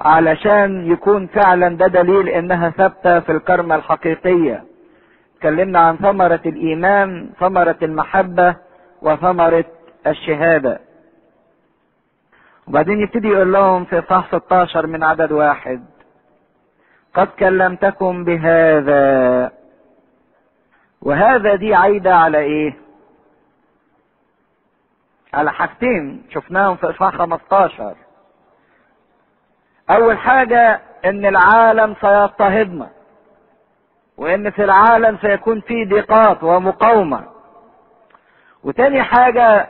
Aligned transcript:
علشان 0.00 0.92
يكون 0.92 1.26
فعلا 1.26 1.76
ده 1.76 1.86
دليل 1.86 2.28
إنها 2.28 2.70
ثابتة 2.70 3.20
في 3.20 3.32
الكرمة 3.32 3.74
الحقيقية. 3.74 4.64
اتكلمنا 5.36 5.78
عن 5.78 5.96
ثمرة 5.96 6.40
الإيمان 6.46 7.30
ثمرة 7.40 7.76
المحبة 7.82 8.56
وثمرة 9.02 9.64
الشهادة. 10.06 10.80
وبعدين 12.68 13.00
يبتدي 13.00 13.28
يقول 13.28 13.52
لهم 13.52 13.84
في 13.84 14.02
صح 14.10 14.26
16 14.32 14.86
من 14.86 15.04
عدد 15.04 15.32
واحد 15.32 15.84
قد 17.14 17.26
كلمتكم 17.38 18.24
بهذا. 18.24 19.50
وهذا 21.02 21.54
دي 21.54 21.74
عايدة 21.74 22.14
على 22.14 22.38
إيه؟ 22.38 22.76
على 25.34 25.52
حاجتين 25.52 26.22
شفناهم 26.30 26.76
في 26.76 26.90
اصحاح 26.90 27.14
15 27.16 27.94
أول 29.90 30.18
حاجة 30.18 30.80
إن 31.04 31.26
العالم 31.26 31.94
سيضطهدنا 32.00 32.90
وإن 34.16 34.50
في 34.50 34.64
العالم 34.64 35.18
سيكون 35.22 35.60
في 35.60 35.84
ضيقات 35.84 36.42
ومقاومة. 36.42 37.24
وتاني 38.64 39.02
حاجة 39.02 39.68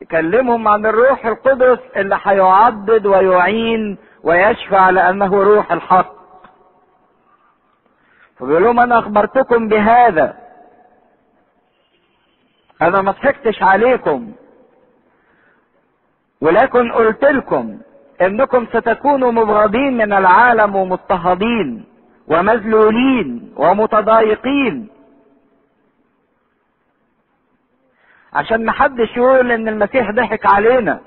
يكلمهم 0.00 0.68
عن 0.68 0.86
الروح 0.86 1.26
القدس 1.26 1.78
اللي 1.96 2.18
هيعضد 2.24 3.06
ويعين 3.06 3.98
ويشفع 4.22 4.90
لأنه 4.90 5.42
روح 5.42 5.72
الحق. 5.72 6.14
فبيقول 8.38 8.62
لهم 8.64 8.80
أنا 8.80 8.98
أخبرتكم 8.98 9.68
بهذا. 9.68 10.36
أنا 12.82 13.02
ما 13.02 13.10
ضحكتش 13.12 13.62
عليكم 13.62 14.32
ولكن 16.40 16.92
قلت 16.92 17.24
لكم 17.24 17.78
إنكم 18.22 18.66
ستكونوا 18.66 19.32
مبغضين 19.32 19.96
من 19.96 20.12
العالم 20.12 20.76
ومضطهدين 20.76 21.84
ومذلولين 22.28 23.52
ومتضايقين. 23.56 24.88
عشان 28.32 28.64
محدش 28.64 29.16
يقول 29.16 29.52
إن 29.52 29.68
المسيح 29.68 30.10
ضحك 30.10 30.46
علينا. 30.46 31.00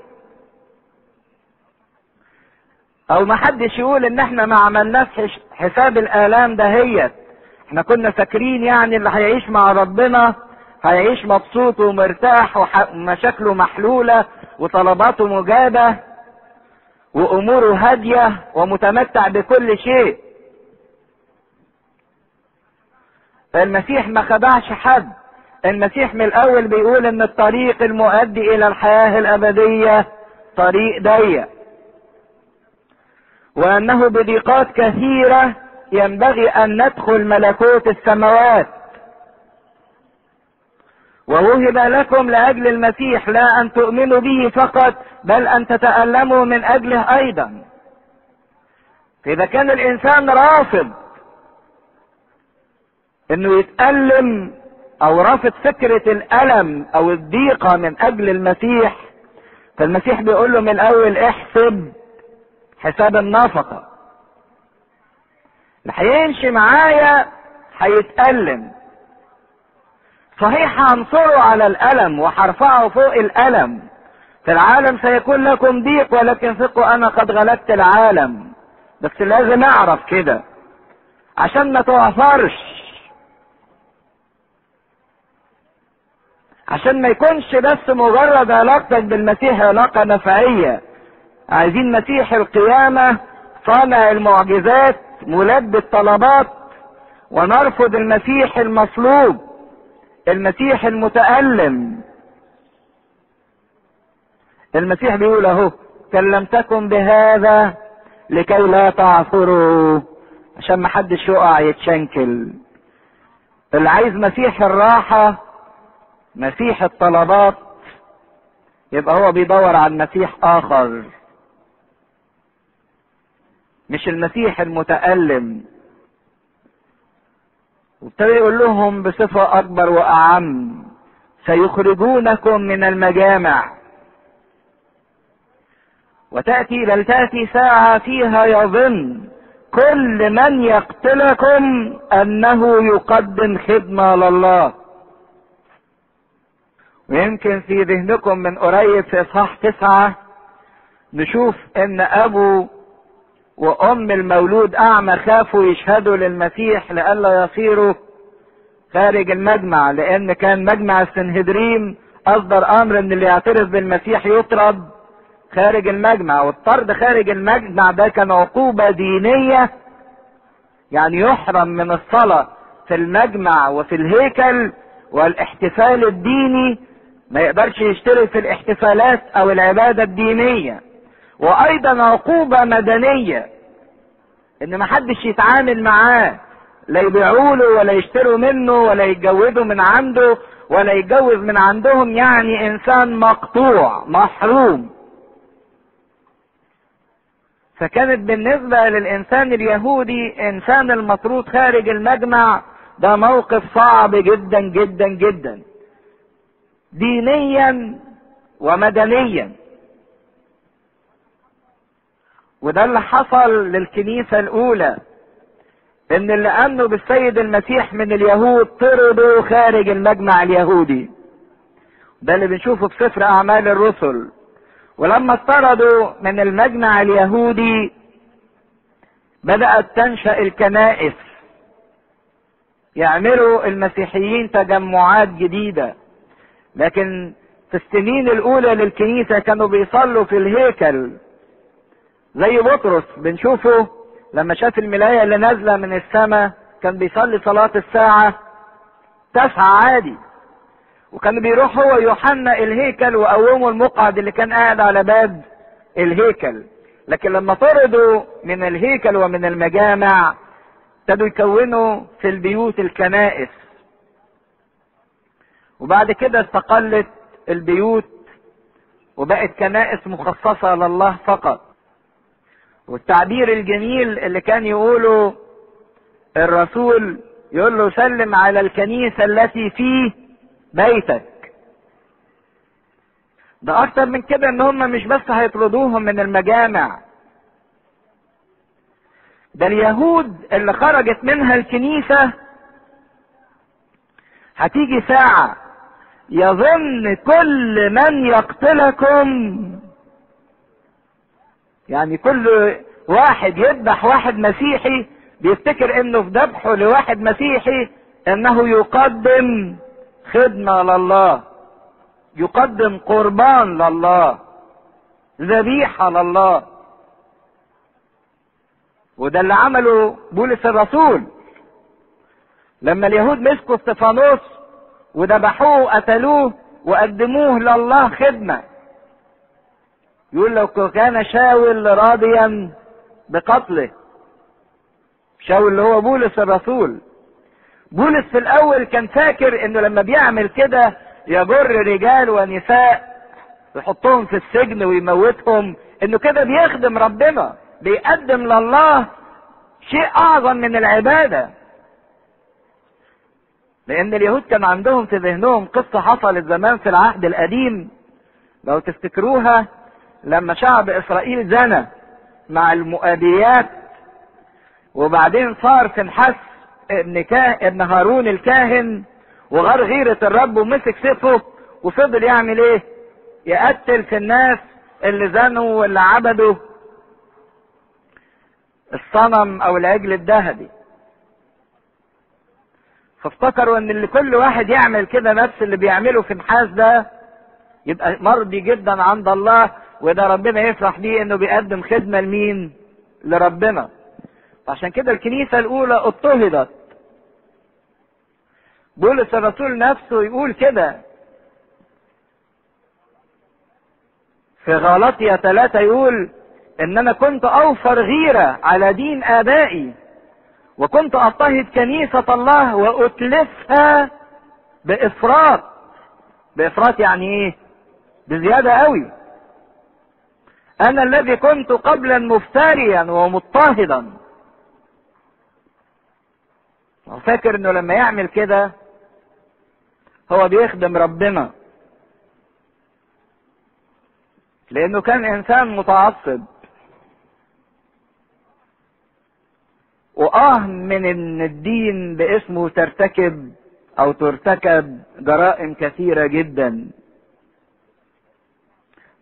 أو 3.10 3.24
محدش 3.24 3.78
يقول 3.78 4.04
إن 4.04 4.18
إحنا 4.18 4.46
ما 4.46 4.56
عملناش 4.56 5.08
حساب 5.52 5.98
الآلام 5.98 6.56
دهيت 6.56 7.12
إحنا 7.68 7.82
كنا 7.82 8.10
فاكرين 8.10 8.64
يعني 8.64 8.96
اللي 8.96 9.08
هيعيش 9.08 9.48
مع 9.48 9.72
ربنا 9.72 10.34
هيعيش 10.84 11.24
مبسوط 11.24 11.80
ومرتاح 11.80 12.56
ومشاكله 12.92 13.54
محلولة 13.54 14.24
وطلباته 14.58 15.26
مجابة. 15.26 16.07
وأموره 17.14 17.74
هادية 17.74 18.32
ومتمتع 18.54 19.28
بكل 19.28 19.78
شيء. 19.78 20.18
المسيح 23.54 24.08
ما 24.08 24.22
خدعش 24.22 24.64
حد. 24.72 25.08
المسيح 25.64 26.14
من 26.14 26.24
الأول 26.24 26.68
بيقول 26.68 27.06
إن 27.06 27.22
الطريق 27.22 27.82
المؤدي 27.82 28.54
إلى 28.54 28.66
الحياة 28.68 29.18
الأبدية 29.18 30.06
طريق 30.56 31.02
ضيق. 31.02 31.48
وأنه 33.56 34.08
بضيقات 34.08 34.72
كثيرة 34.72 35.54
ينبغي 35.92 36.48
أن 36.48 36.82
ندخل 36.86 37.24
ملكوت 37.24 37.88
السماوات. 37.88 38.66
ووهب 41.26 41.78
لكم 41.78 42.30
لأجل 42.30 42.66
المسيح 42.66 43.28
لا 43.28 43.60
أن 43.60 43.72
تؤمنوا 43.72 44.20
به 44.20 44.48
فقط 44.54 44.94
بل 45.24 45.48
أن 45.48 45.66
تتألموا 45.66 46.44
من 46.44 46.64
أجله 46.64 47.16
أيضا. 47.16 47.64
فاذا 49.24 49.46
كان 49.46 49.70
الإنسان 49.70 50.30
رافض 50.30 50.90
إنه 53.30 53.58
يتألم 53.58 54.54
أو 55.02 55.20
رافض 55.20 55.52
فكرة 55.64 56.12
الألم 56.12 56.86
أو 56.94 57.10
الضيقة 57.10 57.76
من 57.76 58.00
أجل 58.02 58.28
المسيح 58.28 58.96
فالمسيح 59.78 60.20
بيقول 60.20 60.52
له 60.52 60.60
من 60.60 60.68
الأول 60.68 61.16
احسب 61.18 61.92
حساب 62.78 63.16
النفقة 63.16 63.88
اللي 65.82 65.92
هيمشي 65.96 66.50
معايا 66.50 67.26
هيتألم. 67.78 68.72
صحيح 70.40 70.80
هنصره 70.80 71.38
على 71.38 71.66
الألم 71.66 72.20
وهرفعه 72.20 72.88
فوق 72.88 73.12
الألم. 73.14 73.87
في 74.44 74.52
العالم 74.52 74.98
سيكون 75.02 75.44
لكم 75.44 75.82
ضيق 75.82 76.14
ولكن 76.14 76.54
ثقوا 76.54 76.94
أنا 76.94 77.08
قد 77.08 77.30
غلبت 77.30 77.70
العالم. 77.70 78.52
بس 79.00 79.20
لازم 79.20 79.64
أعرف 79.64 80.04
كده. 80.06 80.42
عشان 81.38 81.72
ما 81.72 81.80
تعثرش 81.80 82.52
عشان 86.68 87.02
ما 87.02 87.08
يكونش 87.08 87.56
بس 87.56 87.88
مجرد 87.88 88.50
علاقتك 88.50 89.04
بالمسيح 89.04 89.60
علاقة 89.60 90.04
نفعية. 90.04 90.80
عايزين 91.48 91.92
مسيح 91.92 92.32
القيامة 92.32 93.18
صانع 93.66 94.10
المعجزات 94.10 95.00
ملبي 95.22 95.78
الطلبات. 95.78 96.46
ونرفض 97.30 97.94
المسيح 97.94 98.58
المصلوب 98.58 99.36
المسيح 100.28 100.84
المتألم. 100.84 101.97
المسيح 104.76 105.16
بيقول 105.16 105.46
أهو 105.46 105.70
كلمتكم 106.12 106.88
بهذا 106.88 107.74
لكي 108.30 108.58
لا 108.58 108.90
تعثروا. 108.90 110.00
عشان 110.56 110.74
ما 110.80 110.88
حدش 110.88 111.28
يقع 111.28 111.60
يتشنكل. 111.60 112.52
اللي 113.74 113.90
عايز 113.90 114.14
مسيح 114.14 114.62
الراحة 114.62 115.42
مسيح 116.36 116.82
الطلبات 116.82 117.54
يبقى 118.92 119.20
هو 119.20 119.32
بيدور 119.32 119.76
على 119.76 119.94
مسيح 119.94 120.36
آخر. 120.42 121.02
مش 123.90 124.08
المسيح 124.08 124.60
المتألم. 124.60 125.64
وابتدى 128.02 128.28
يقول 128.30 128.58
لهم 128.58 129.02
بصفة 129.02 129.58
أكبر 129.58 129.90
وأعم 129.90 130.82
سيخرجونكم 131.46 132.60
من 132.60 132.84
المجامع. 132.84 133.77
وتأتي 136.32 136.84
بل 136.84 137.04
تأتي 137.04 137.46
ساعة 137.52 137.98
فيها 137.98 138.44
يظن 138.44 139.20
كل 139.74 140.30
من 140.30 140.62
يقتلكم 140.62 141.94
أنه 142.12 142.84
يقدم 142.94 143.58
خدمة 143.58 144.16
لله. 144.16 144.72
ويمكن 147.10 147.60
في 147.60 147.82
ذهنكم 147.82 148.38
من 148.38 148.58
قريب 148.58 149.04
في 149.04 149.20
إصحاح 149.20 149.56
تسعة 149.62 150.14
نشوف 151.12 151.54
إن 151.76 152.00
أبو 152.00 152.66
وأم 153.56 154.10
المولود 154.10 154.74
أعمى 154.74 155.16
خافوا 155.16 155.64
يشهدوا 155.64 156.16
للمسيح 156.16 156.92
لئلا 156.92 157.44
يصيروا 157.44 157.94
خارج 158.94 159.30
المجمع 159.30 159.90
لأن 159.90 160.32
كان 160.32 160.64
مجمع 160.64 161.02
السنهدريم 161.02 161.96
أصدر 162.26 162.82
أمر 162.82 162.98
إن 162.98 163.12
اللي 163.12 163.26
يعترف 163.26 163.68
بالمسيح 163.68 164.26
يطرد. 164.26 164.97
خارج 165.54 165.88
المجمع 165.88 166.42
والطرد 166.42 166.92
خارج 166.92 167.30
المجمع 167.30 167.90
ده 167.90 168.08
كان 168.08 168.32
عقوبة 168.32 168.90
دينية 168.90 169.70
يعني 170.92 171.20
يحرم 171.20 171.68
من 171.68 171.90
الصلاة 171.90 172.48
في 172.88 172.94
المجمع 172.94 173.68
وفي 173.68 173.94
الهيكل 173.94 174.72
والاحتفال 175.12 176.06
الديني 176.08 176.78
ما 177.30 177.40
يقدرش 177.40 177.80
يشترك 177.80 178.30
في 178.30 178.38
الاحتفالات 178.38 179.22
أو 179.36 179.50
العبادة 179.50 180.02
الدينية. 180.02 180.80
وأيضا 181.38 182.02
عقوبة 182.02 182.64
مدنية 182.64 183.46
إن 184.62 184.76
ما 184.78 184.86
حدش 184.86 185.24
يتعامل 185.24 185.82
معاه 185.82 186.40
لا 186.88 187.00
يبيعوا 187.00 187.56
له 187.56 187.68
ولا 187.78 187.92
يشتروا 187.92 188.36
منه 188.36 188.72
ولا 188.72 189.04
يتجوزوا 189.04 189.64
من 189.64 189.80
عنده 189.80 190.36
ولا 190.70 190.92
يتجوز 190.92 191.34
من 191.36 191.58
عندهم 191.58 192.12
يعني 192.16 192.66
إنسان 192.66 193.16
مقطوع 193.16 194.04
محروم. 194.06 194.90
فكانت 197.78 198.18
بالنسبة 198.28 198.88
للإنسان 198.88 199.52
اليهودي 199.52 200.48
إنسان 200.48 200.90
المطرود 200.90 201.48
خارج 201.48 201.88
المجمع 201.88 202.62
ده 202.98 203.16
موقف 203.16 203.62
صعب 203.74 204.14
جدا 204.14 204.60
جدا 204.60 205.08
جدا 205.08 205.62
دينيا 206.92 207.98
ومدنيا 208.60 209.52
وده 212.62 212.84
اللي 212.84 213.00
حصل 213.00 213.50
للكنيسة 213.72 214.38
الأولى 214.38 214.96
إن 216.10 216.30
اللي 216.30 216.48
آمنوا 216.48 216.88
بالسيد 216.88 217.38
المسيح 217.38 217.94
من 217.94 218.12
اليهود 218.12 218.66
طردوا 218.66 219.42
خارج 219.42 219.88
المجمع 219.88 220.42
اليهودي. 220.42 221.10
ده 222.22 222.34
اللي 222.34 222.46
بنشوفه 222.46 222.88
في 222.88 222.94
سفر 223.08 223.22
أعمال 223.22 223.68
الرسل. 223.68 224.28
ولما 224.98 225.34
اطردوا 225.34 226.10
من 226.20 226.40
المجمع 226.40 227.02
اليهودي 227.02 227.92
بدأت 229.44 229.96
تنشأ 229.96 230.38
الكنائس. 230.38 231.12
يعملوا 232.96 233.66
المسيحيين 233.66 234.50
تجمعات 234.50 235.28
جديدة. 235.28 235.94
لكن 236.76 237.32
في 237.70 237.76
السنين 237.76 238.28
الأولى 238.28 238.74
للكنيسة 238.74 239.38
كانوا 239.38 239.68
بيصلوا 239.68 240.24
في 240.24 240.36
الهيكل. 240.36 241.12
زي 242.34 242.58
بطرس 242.58 243.04
بنشوفه 243.16 243.86
لما 244.34 244.54
شاف 244.54 244.78
الملاية 244.78 245.22
اللي 245.22 245.36
نازلة 245.36 245.76
من 245.76 245.96
السماء 245.96 246.50
كان 246.82 246.98
بيصلي 246.98 247.40
صلاة 247.44 247.70
الساعة 247.76 248.34
تسعة 249.34 249.84
عادي. 249.84 250.14
وكان 251.12 251.40
بيروح 251.40 251.78
هو 251.78 251.98
يوحنا 251.98 252.58
الهيكل 252.58 253.16
وقوموا 253.16 253.70
المقعد 253.70 254.18
اللي 254.18 254.32
كان 254.32 254.52
قاعد 254.52 254.80
على 254.80 255.02
باب 255.04 255.42
الهيكل. 255.98 256.64
لكن 257.08 257.32
لما 257.32 257.54
طردوا 257.54 258.22
من 258.44 258.62
الهيكل 258.62 259.16
ومن 259.16 259.44
المجامع 259.44 260.34
ابتدوا 261.00 261.26
يكونوا 261.26 262.00
في 262.20 262.28
البيوت 262.28 262.78
الكنائس. 262.78 263.48
وبعد 265.80 266.12
كده 266.12 266.40
استقلت 266.40 267.06
البيوت 267.48 268.04
وبقت 269.16 269.50
كنائس 269.58 270.06
مخصصة 270.06 270.74
لله 270.74 271.16
فقط. 271.26 271.60
والتعبير 272.88 273.52
الجميل 273.52 274.18
اللي 274.18 274.40
كان 274.40 274.66
يقوله 274.66 275.34
الرسول 276.36 277.20
يقول 277.52 277.78
له 277.78 277.90
سلم 277.90 278.34
على 278.34 278.60
الكنيسة 278.60 279.24
التي 279.24 279.70
في 279.70 280.12
بيتك. 280.72 281.52
ده 283.62 283.82
أكتر 283.82 284.06
من 284.06 284.22
كده 284.22 284.48
إن 284.48 284.60
هم 284.60 284.90
مش 284.90 285.04
بس 285.06 285.30
هيطردوهم 285.30 286.02
من 286.02 286.20
المجامع. 286.20 287.00
ده 289.54 289.66
اليهود 289.66 290.36
اللي 290.52 290.72
خرجت 290.72 291.24
منها 291.24 291.54
الكنيسة 291.54 292.32
هتيجي 294.56 295.00
ساعة 295.08 295.56
يظن 296.30 297.14
كل 297.26 297.90
من 297.90 298.26
يقتلكم. 298.26 299.58
يعني 301.88 302.16
كل 302.18 302.76
واحد 303.08 303.58
يذبح 303.58 304.04
واحد 304.04 304.38
مسيحي 304.38 305.06
بيفتكر 305.40 306.00
إنه 306.00 306.22
في 306.22 306.28
ذبحه 306.28 306.74
لواحد 306.74 307.20
مسيحي 307.20 307.88
إنه 308.28 308.68
يقدم. 308.68 309.76
خدمة 310.32 310.82
لله. 310.82 311.42
يقدم 312.36 312.98
قربان 312.98 313.82
لله. 313.82 314.38
ذبيحة 315.40 316.10
لله. 316.10 316.62
وده 319.18 319.40
اللي 319.40 319.54
عمله 319.54 320.16
بولس 320.32 320.66
الرسول. 320.66 321.22
لما 322.82 323.06
اليهود 323.06 323.38
مسكوا 323.38 323.76
استفانوس 323.76 324.40
وذبحوه 325.14 325.82
وقتلوه 325.82 326.52
وقدموه 326.84 327.58
لله 327.58 328.08
خدمة. 328.08 328.62
يقول 330.32 330.54
لو 330.54 330.66
كان 330.66 331.24
شاول 331.24 331.98
راضيا 331.98 332.70
بقتله. 333.28 333.90
شاول 335.40 335.68
اللي 335.68 335.82
هو 335.82 336.00
بولس 336.00 336.38
الرسول. 336.38 337.00
بولس 337.92 338.26
في 338.26 338.38
الأول 338.38 338.84
كان 338.84 339.06
فاكر 339.06 339.64
إنه 339.64 339.80
لما 339.80 340.02
بيعمل 340.02 340.48
كده 340.48 340.96
يجر 341.26 341.70
رجال 341.86 342.30
ونساء 342.30 343.18
يحطهم 343.76 344.26
في 344.26 344.36
السجن 344.36 344.82
ويموتهم 344.84 345.76
إنه 346.02 346.18
كده 346.18 346.44
بيخدم 346.44 346.98
ربنا 346.98 347.54
بيقدم 347.82 348.40
لله 348.40 349.06
شيء 349.90 350.06
أعظم 350.18 350.56
من 350.56 350.76
العبادة. 350.76 351.50
لأن 353.86 354.14
اليهود 354.14 354.42
كان 354.42 354.64
عندهم 354.64 355.06
في 355.06 355.16
ذهنهم 355.16 355.64
قصة 355.64 356.00
حصلت 356.00 356.44
زمان 356.46 356.78
في 356.78 356.88
العهد 356.88 357.24
القديم. 357.24 357.90
لو 358.64 358.78
تفتكروها 358.78 359.66
لما 360.24 360.54
شعب 360.54 360.90
إسرائيل 360.90 361.48
زنى 361.58 361.86
مع 362.48 362.72
المؤابيات 362.72 363.66
وبعدين 364.94 365.56
صار 365.62 365.88
فنحس 365.88 366.34
ابن 366.90 367.20
كاه 367.20 367.58
ابن 367.66 367.80
هارون 367.80 368.28
الكاهن 368.28 369.02
وغار 369.50 369.82
غيرة 369.84 370.18
الرب 370.22 370.56
ومسك 370.56 370.96
سيفه 371.02 371.40
وفضل 371.82 372.22
يعمل 372.24 372.60
إيه؟ 372.60 372.82
يقتل 373.46 374.02
في 374.04 374.16
الناس 374.16 374.58
اللي 375.04 375.28
زنوا 375.28 375.80
واللي 375.80 376.00
عبدوا 376.00 376.54
الصنم 378.94 379.62
أو 379.62 379.76
العجل 379.76 380.12
الذهبي. 380.12 380.68
فافتكروا 383.22 383.78
إن 383.78 383.90
اللي 383.90 384.06
كل 384.06 384.34
واحد 384.34 384.68
يعمل 384.68 385.06
كده 385.06 385.32
نفس 385.32 385.62
اللي 385.62 385.76
بيعمله 385.76 386.22
في 386.22 386.30
النحاس 386.32 386.68
ده 386.68 387.06
يبقى 387.86 388.16
مرضي 388.20 388.60
جدا 388.60 389.02
عند 389.02 389.28
الله 389.28 389.70
وده 390.00 390.26
ربنا 390.26 390.60
يفرح 390.60 390.98
بيه 390.98 391.22
إنه 391.22 391.36
بيقدم 391.36 391.82
خدمة 391.82 392.20
لمين؟ 392.20 392.72
لربنا. 393.24 393.88
عشان 394.68 394.88
كده 394.90 395.12
الكنيسة 395.12 395.58
الأولى 395.58 395.94
اضطهدت 395.94 396.68
بولس 398.98 399.34
الرسول 399.34 399.78
نفسه 399.78 400.22
يقول 400.22 400.52
كده. 400.52 401.00
في 404.64 404.74
غلطية 404.74 405.36
ثلاثة 405.36 405.78
يقول 405.80 406.30
ان 406.80 406.98
أنا 406.98 407.12
كنت 407.12 407.44
أوفر 407.44 407.98
غيرة 408.02 408.58
على 408.62 408.92
دين 408.92 409.24
آبائي 409.24 409.94
وكنت 410.78 411.14
أضطهد 411.14 411.66
كنيسة 411.74 412.24
الله 412.28 412.76
وأتلفها 412.76 414.10
بإفراط. 414.84 415.62
بإفراط 416.56 417.00
يعني 417.00 417.26
إيه؟ 417.26 417.56
بزيادة 418.28 418.72
قوي. 418.72 419.12
أنا 420.80 421.02
الذي 421.02 421.36
كنت 421.36 421.72
قبلا 421.72 422.18
مفتريا 422.18 423.02
ومضطهدا. 423.02 424.12
فاكر 427.26 427.54
إنه 427.54 427.72
لما 427.72 427.94
يعمل 427.94 428.26
كده 428.26 428.70
هو 430.32 430.48
بيخدم 430.48 430.96
ربنا. 430.96 431.50
لأنه 434.70 435.00
كان 435.00 435.24
إنسان 435.24 435.76
متعصب. 435.76 436.40
واه 440.14 440.58
من 440.66 441.04
إن 441.06 441.42
الدين 441.42 442.16
باسمه 442.16 442.68
ترتكب 442.68 443.52
أو 443.98 444.12
ترتكب 444.12 445.02
جرائم 445.18 445.74
كثيرة 445.74 446.26
جدا. 446.26 446.90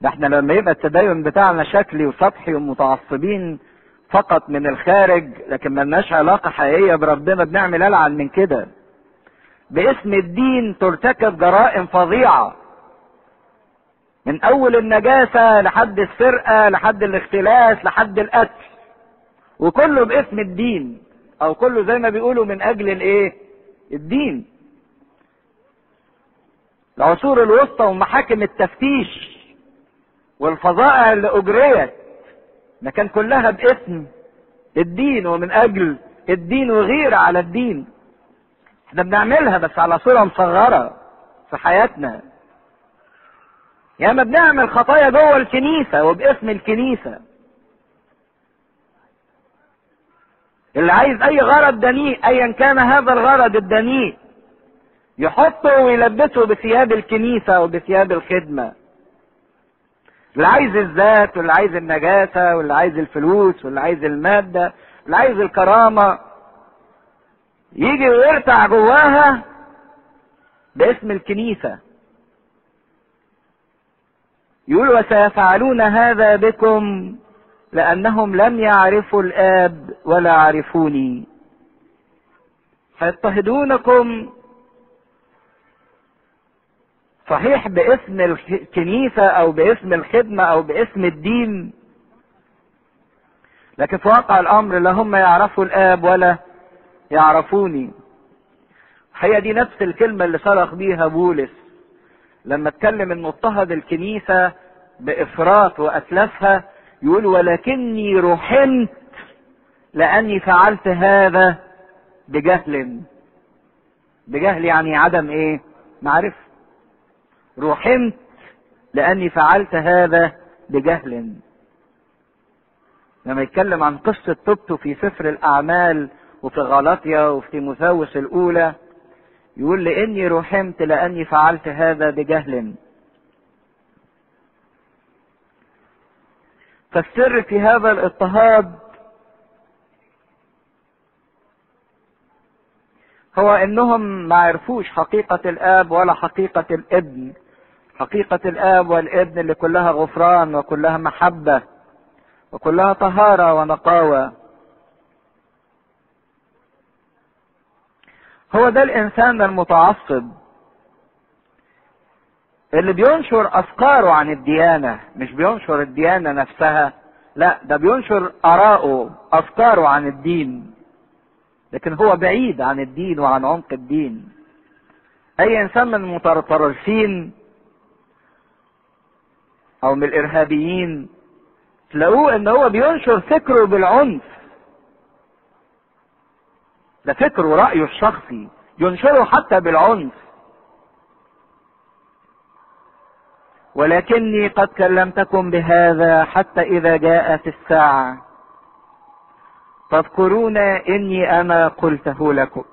ده 0.01 0.09
إحنا 0.09 0.27
لما 0.27 0.55
يبقى 0.55 0.73
التدين 0.75 1.23
بتاعنا 1.23 1.65
شكلي 1.65 2.07
وسطحي 2.07 2.55
ومتعصبين 2.55 3.59
فقط 4.11 4.51
من 4.51 4.67
الخارج 4.67 5.31
لكن 5.49 5.73
ملناش 5.73 6.13
علاقة 6.13 6.51
حقيقية 6.51 6.95
بربنا 6.95 7.45
بنعمل 7.45 7.83
ألعن 7.83 8.17
من 8.17 8.29
كده. 8.29 8.69
باسم 9.71 10.15
الدين 10.15 10.79
ترتكب 10.79 11.39
جرائم 11.39 11.87
فظيعة 11.87 12.57
من 14.27 14.43
أول 14.43 14.77
النجاسة 14.77 15.61
لحد 15.61 15.99
السرقة 15.99 16.69
لحد 16.69 17.03
الاختلاس 17.03 17.85
لحد 17.85 18.19
القتل 18.19 18.65
وكله 19.59 20.05
باسم 20.05 20.39
الدين 20.39 21.03
أو 21.43 21.55
كله 21.55 21.83
زي 21.87 21.99
ما 21.99 22.09
بيقولوا 22.09 22.45
من 22.45 22.63
أجل 22.63 22.89
الإيه؟ 22.91 23.33
الدين. 23.93 24.45
العصور 26.99 27.43
الوسطى 27.43 27.85
ومحاكم 27.85 28.43
التفتيش 28.43 29.37
والفظائع 30.41 31.13
اللي 31.13 31.29
أجريت 31.39 31.93
ما 32.83 32.91
كان 32.91 33.09
كلها 33.09 33.51
باسم 33.51 34.07
الدين 34.77 35.27
ومن 35.27 35.51
أجل 35.51 35.97
الدين 36.29 36.71
وغيرة 36.71 37.17
على 37.17 37.39
الدين. 37.39 37.87
إحنا 38.89 39.03
بنعملها 39.03 39.59
بس 39.59 39.79
على 39.79 39.99
صورة 39.99 40.25
مصغرة 40.25 40.97
في 41.51 41.57
حياتنا. 41.57 42.21
يا 44.01 44.13
ما 44.13 44.23
بنعمل 44.23 44.71
خطايا 44.71 45.11
جوه 45.11 45.37
الكنيسة 45.37 46.05
وباسم 46.05 46.49
الكنيسة. 46.49 47.19
اللي 50.77 50.93
عايز 50.93 51.23
أي 51.23 51.39
غرض 51.41 51.81
دنيء 51.81 52.27
ايا 52.27 52.53
كان 52.53 52.79
هذا 52.79 53.13
الغرض 53.13 53.57
الدنيء 53.57 54.17
يحطه 55.19 55.81
ويلبسه 55.81 56.47
بثياب 56.47 56.93
الكنيسة 56.93 57.61
وبثياب 57.61 58.13
الخدمة. 58.13 58.73
اللي 60.37 60.47
عايز 60.47 60.77
الذات 60.77 61.37
واللي 61.37 61.53
عايز 61.53 61.75
النجاسة 61.75 62.57
واللي 62.57 62.75
عايز 62.75 62.99
الفلوس 62.99 63.65
واللي 63.65 63.81
عايز 63.81 64.05
المادة 64.05 64.73
واللي 65.03 65.17
عايز 65.17 65.41
الكرامة. 65.41 66.19
يجي 67.73 68.09
ويرتع 68.09 68.67
جواها 68.67 69.43
باسم 70.77 71.11
الكنيسة. 71.11 71.79
يقول 74.69 74.89
وسيفعلون 74.89 75.81
هذا 75.81 76.37
بكم 76.37 77.17
لأنهم 77.73 78.37
لم 78.37 78.61
يعرفوا 78.61 79.23
الآب 79.23 79.91
ولا 80.05 80.33
عرفوني. 80.33 81.27
فيضطهدونكم. 82.99 84.33
صحيح 87.31 87.69
باسم 87.69 88.21
الكنيسة 88.21 89.27
أو 89.27 89.53
باسم 89.53 89.93
الخدمة 89.93 90.43
أو 90.43 90.63
باسم 90.63 91.05
الدين 91.05 91.73
لكن 93.79 93.97
في 93.99 94.09
واقع 94.09 94.41
الأمر 94.41 94.79
لا 94.79 94.91
هم 94.91 95.15
يعرفوا 95.15 95.65
الآب 95.65 96.05
ولا 96.05 96.39
يعرفوني. 97.11 97.91
هي 99.19 99.41
دي 99.41 99.53
نفس 99.53 99.83
الكلمة 99.83 100.25
اللي 100.25 100.39
صرخ 100.39 100.75
بيها 100.75 101.07
بولس 101.07 101.51
لما 102.45 102.69
اتكلم 102.69 103.13
إنه 103.13 103.29
اضطهد 103.29 103.73
الكنيسة 103.73 104.53
بإفراط 105.01 105.81
واتلافها 105.81 106.65
يقول 107.03 107.27
ولكني 107.27 108.21
رحمت 108.21 108.89
لأني 109.95 110.41
فعلت 110.41 110.89
هذا 110.89 111.57
بجهل. 112.29 113.01
بجهل 114.29 114.65
يعني 114.65 114.97
عدم 114.97 115.31
إيه؟ 115.31 115.61
معرفة. 116.03 116.37
رحمت 117.59 118.15
لأني 118.95 119.31
فعلت 119.31 119.75
هذا 119.75 120.33
بجهل. 120.71 121.35
لما 123.27 123.43
يتكلم 123.43 123.83
عن 123.83 123.99
قصة 123.99 124.37
توبته 124.47 124.77
في 124.77 124.95
سفر 124.95 125.29
الأعمال 125.29 126.09
وفي 126.47 126.61
غلطيا 126.61 127.27
وفي 127.29 127.51
تيموثاوس 127.51 128.17
الأولى 128.17 128.75
يقول 129.57 129.85
لاني 129.85 130.29
رحمت 130.29 130.83
لأني 130.83 131.25
فعلت 131.25 131.69
هذا 131.69 132.11
بجهل. 132.11 132.75
فالسر 136.93 137.43
في 137.43 137.61
هذا 137.61 137.91
الاضطهاد 137.91 138.75
هو 143.39 143.55
إنهم 143.55 144.01
ما 144.29 144.37
عرفوش 144.37 144.89
حقيقة 144.89 145.41
الآب 145.45 145.91
ولا 145.91 146.15
حقيقة 146.15 146.65
الابن. 146.71 147.33
حقيقة 147.99 148.41
الآب 148.45 148.91
والابن 148.91 149.39
اللي 149.39 149.55
كلها 149.55 149.91
غفران 149.91 150.55
وكلها 150.55 150.97
محبة 150.97 151.63
وكلها 152.53 152.93
طهارة 152.93 153.55
ونقاوة. 153.55 154.46
هو 158.57 158.69
ده 158.69 158.83
الإنسان 158.83 159.43
المتعصب. 159.43 160.25
اللي 162.75 162.93
بينشر 162.93 163.59
أفكاره 163.59 164.11
عن 164.11 164.31
الديانة 164.31 165.01
مش 165.17 165.33
بينشر 165.33 165.83
الديانة 165.83 166.33
نفسها 166.33 166.93
لا 167.37 167.59
ده 167.65 167.77
بينشر 167.77 168.33
آراءه 168.45 169.11
أفكاره 169.33 169.89
عن 169.89 170.07
الدين. 170.07 170.75
لكن 171.73 171.93
هو 171.93 172.17
بعيد 172.17 172.61
عن 172.61 172.81
الدين 172.81 173.21
وعن 173.21 173.45
عمق 173.45 173.73
الدين. 173.73 174.29
أي 175.41 175.63
إنسان 175.63 175.89
من 175.89 175.95
المتطرفين 175.95 177.33
أو 179.85 179.95
من 179.95 180.05
الإرهابيين 180.05 181.09
تلاقوه 181.91 182.37
إن 182.37 182.49
هو 182.49 182.69
بينشر 182.69 183.21
فكره 183.21 183.65
بالعنف. 183.67 184.23
ده 187.07 187.13
فكره 187.13 187.47
ورأيه 187.47 187.85
الشخصي 187.85 188.49
ينشره 188.79 189.25
حتى 189.25 189.61
بالعنف. 189.61 190.13
ولكني 193.75 194.49
قد 194.49 194.69
كلمتكم 194.69 195.51
بهذا 195.51 196.25
حتى 196.25 196.61
إذا 196.61 196.97
جاءت 196.97 197.47
الساعة. 197.47 198.17
تذكرون 199.91 200.57
إني 200.89 201.41
أنا 201.41 201.69
قلته 201.69 202.33
لكم. 202.33 202.65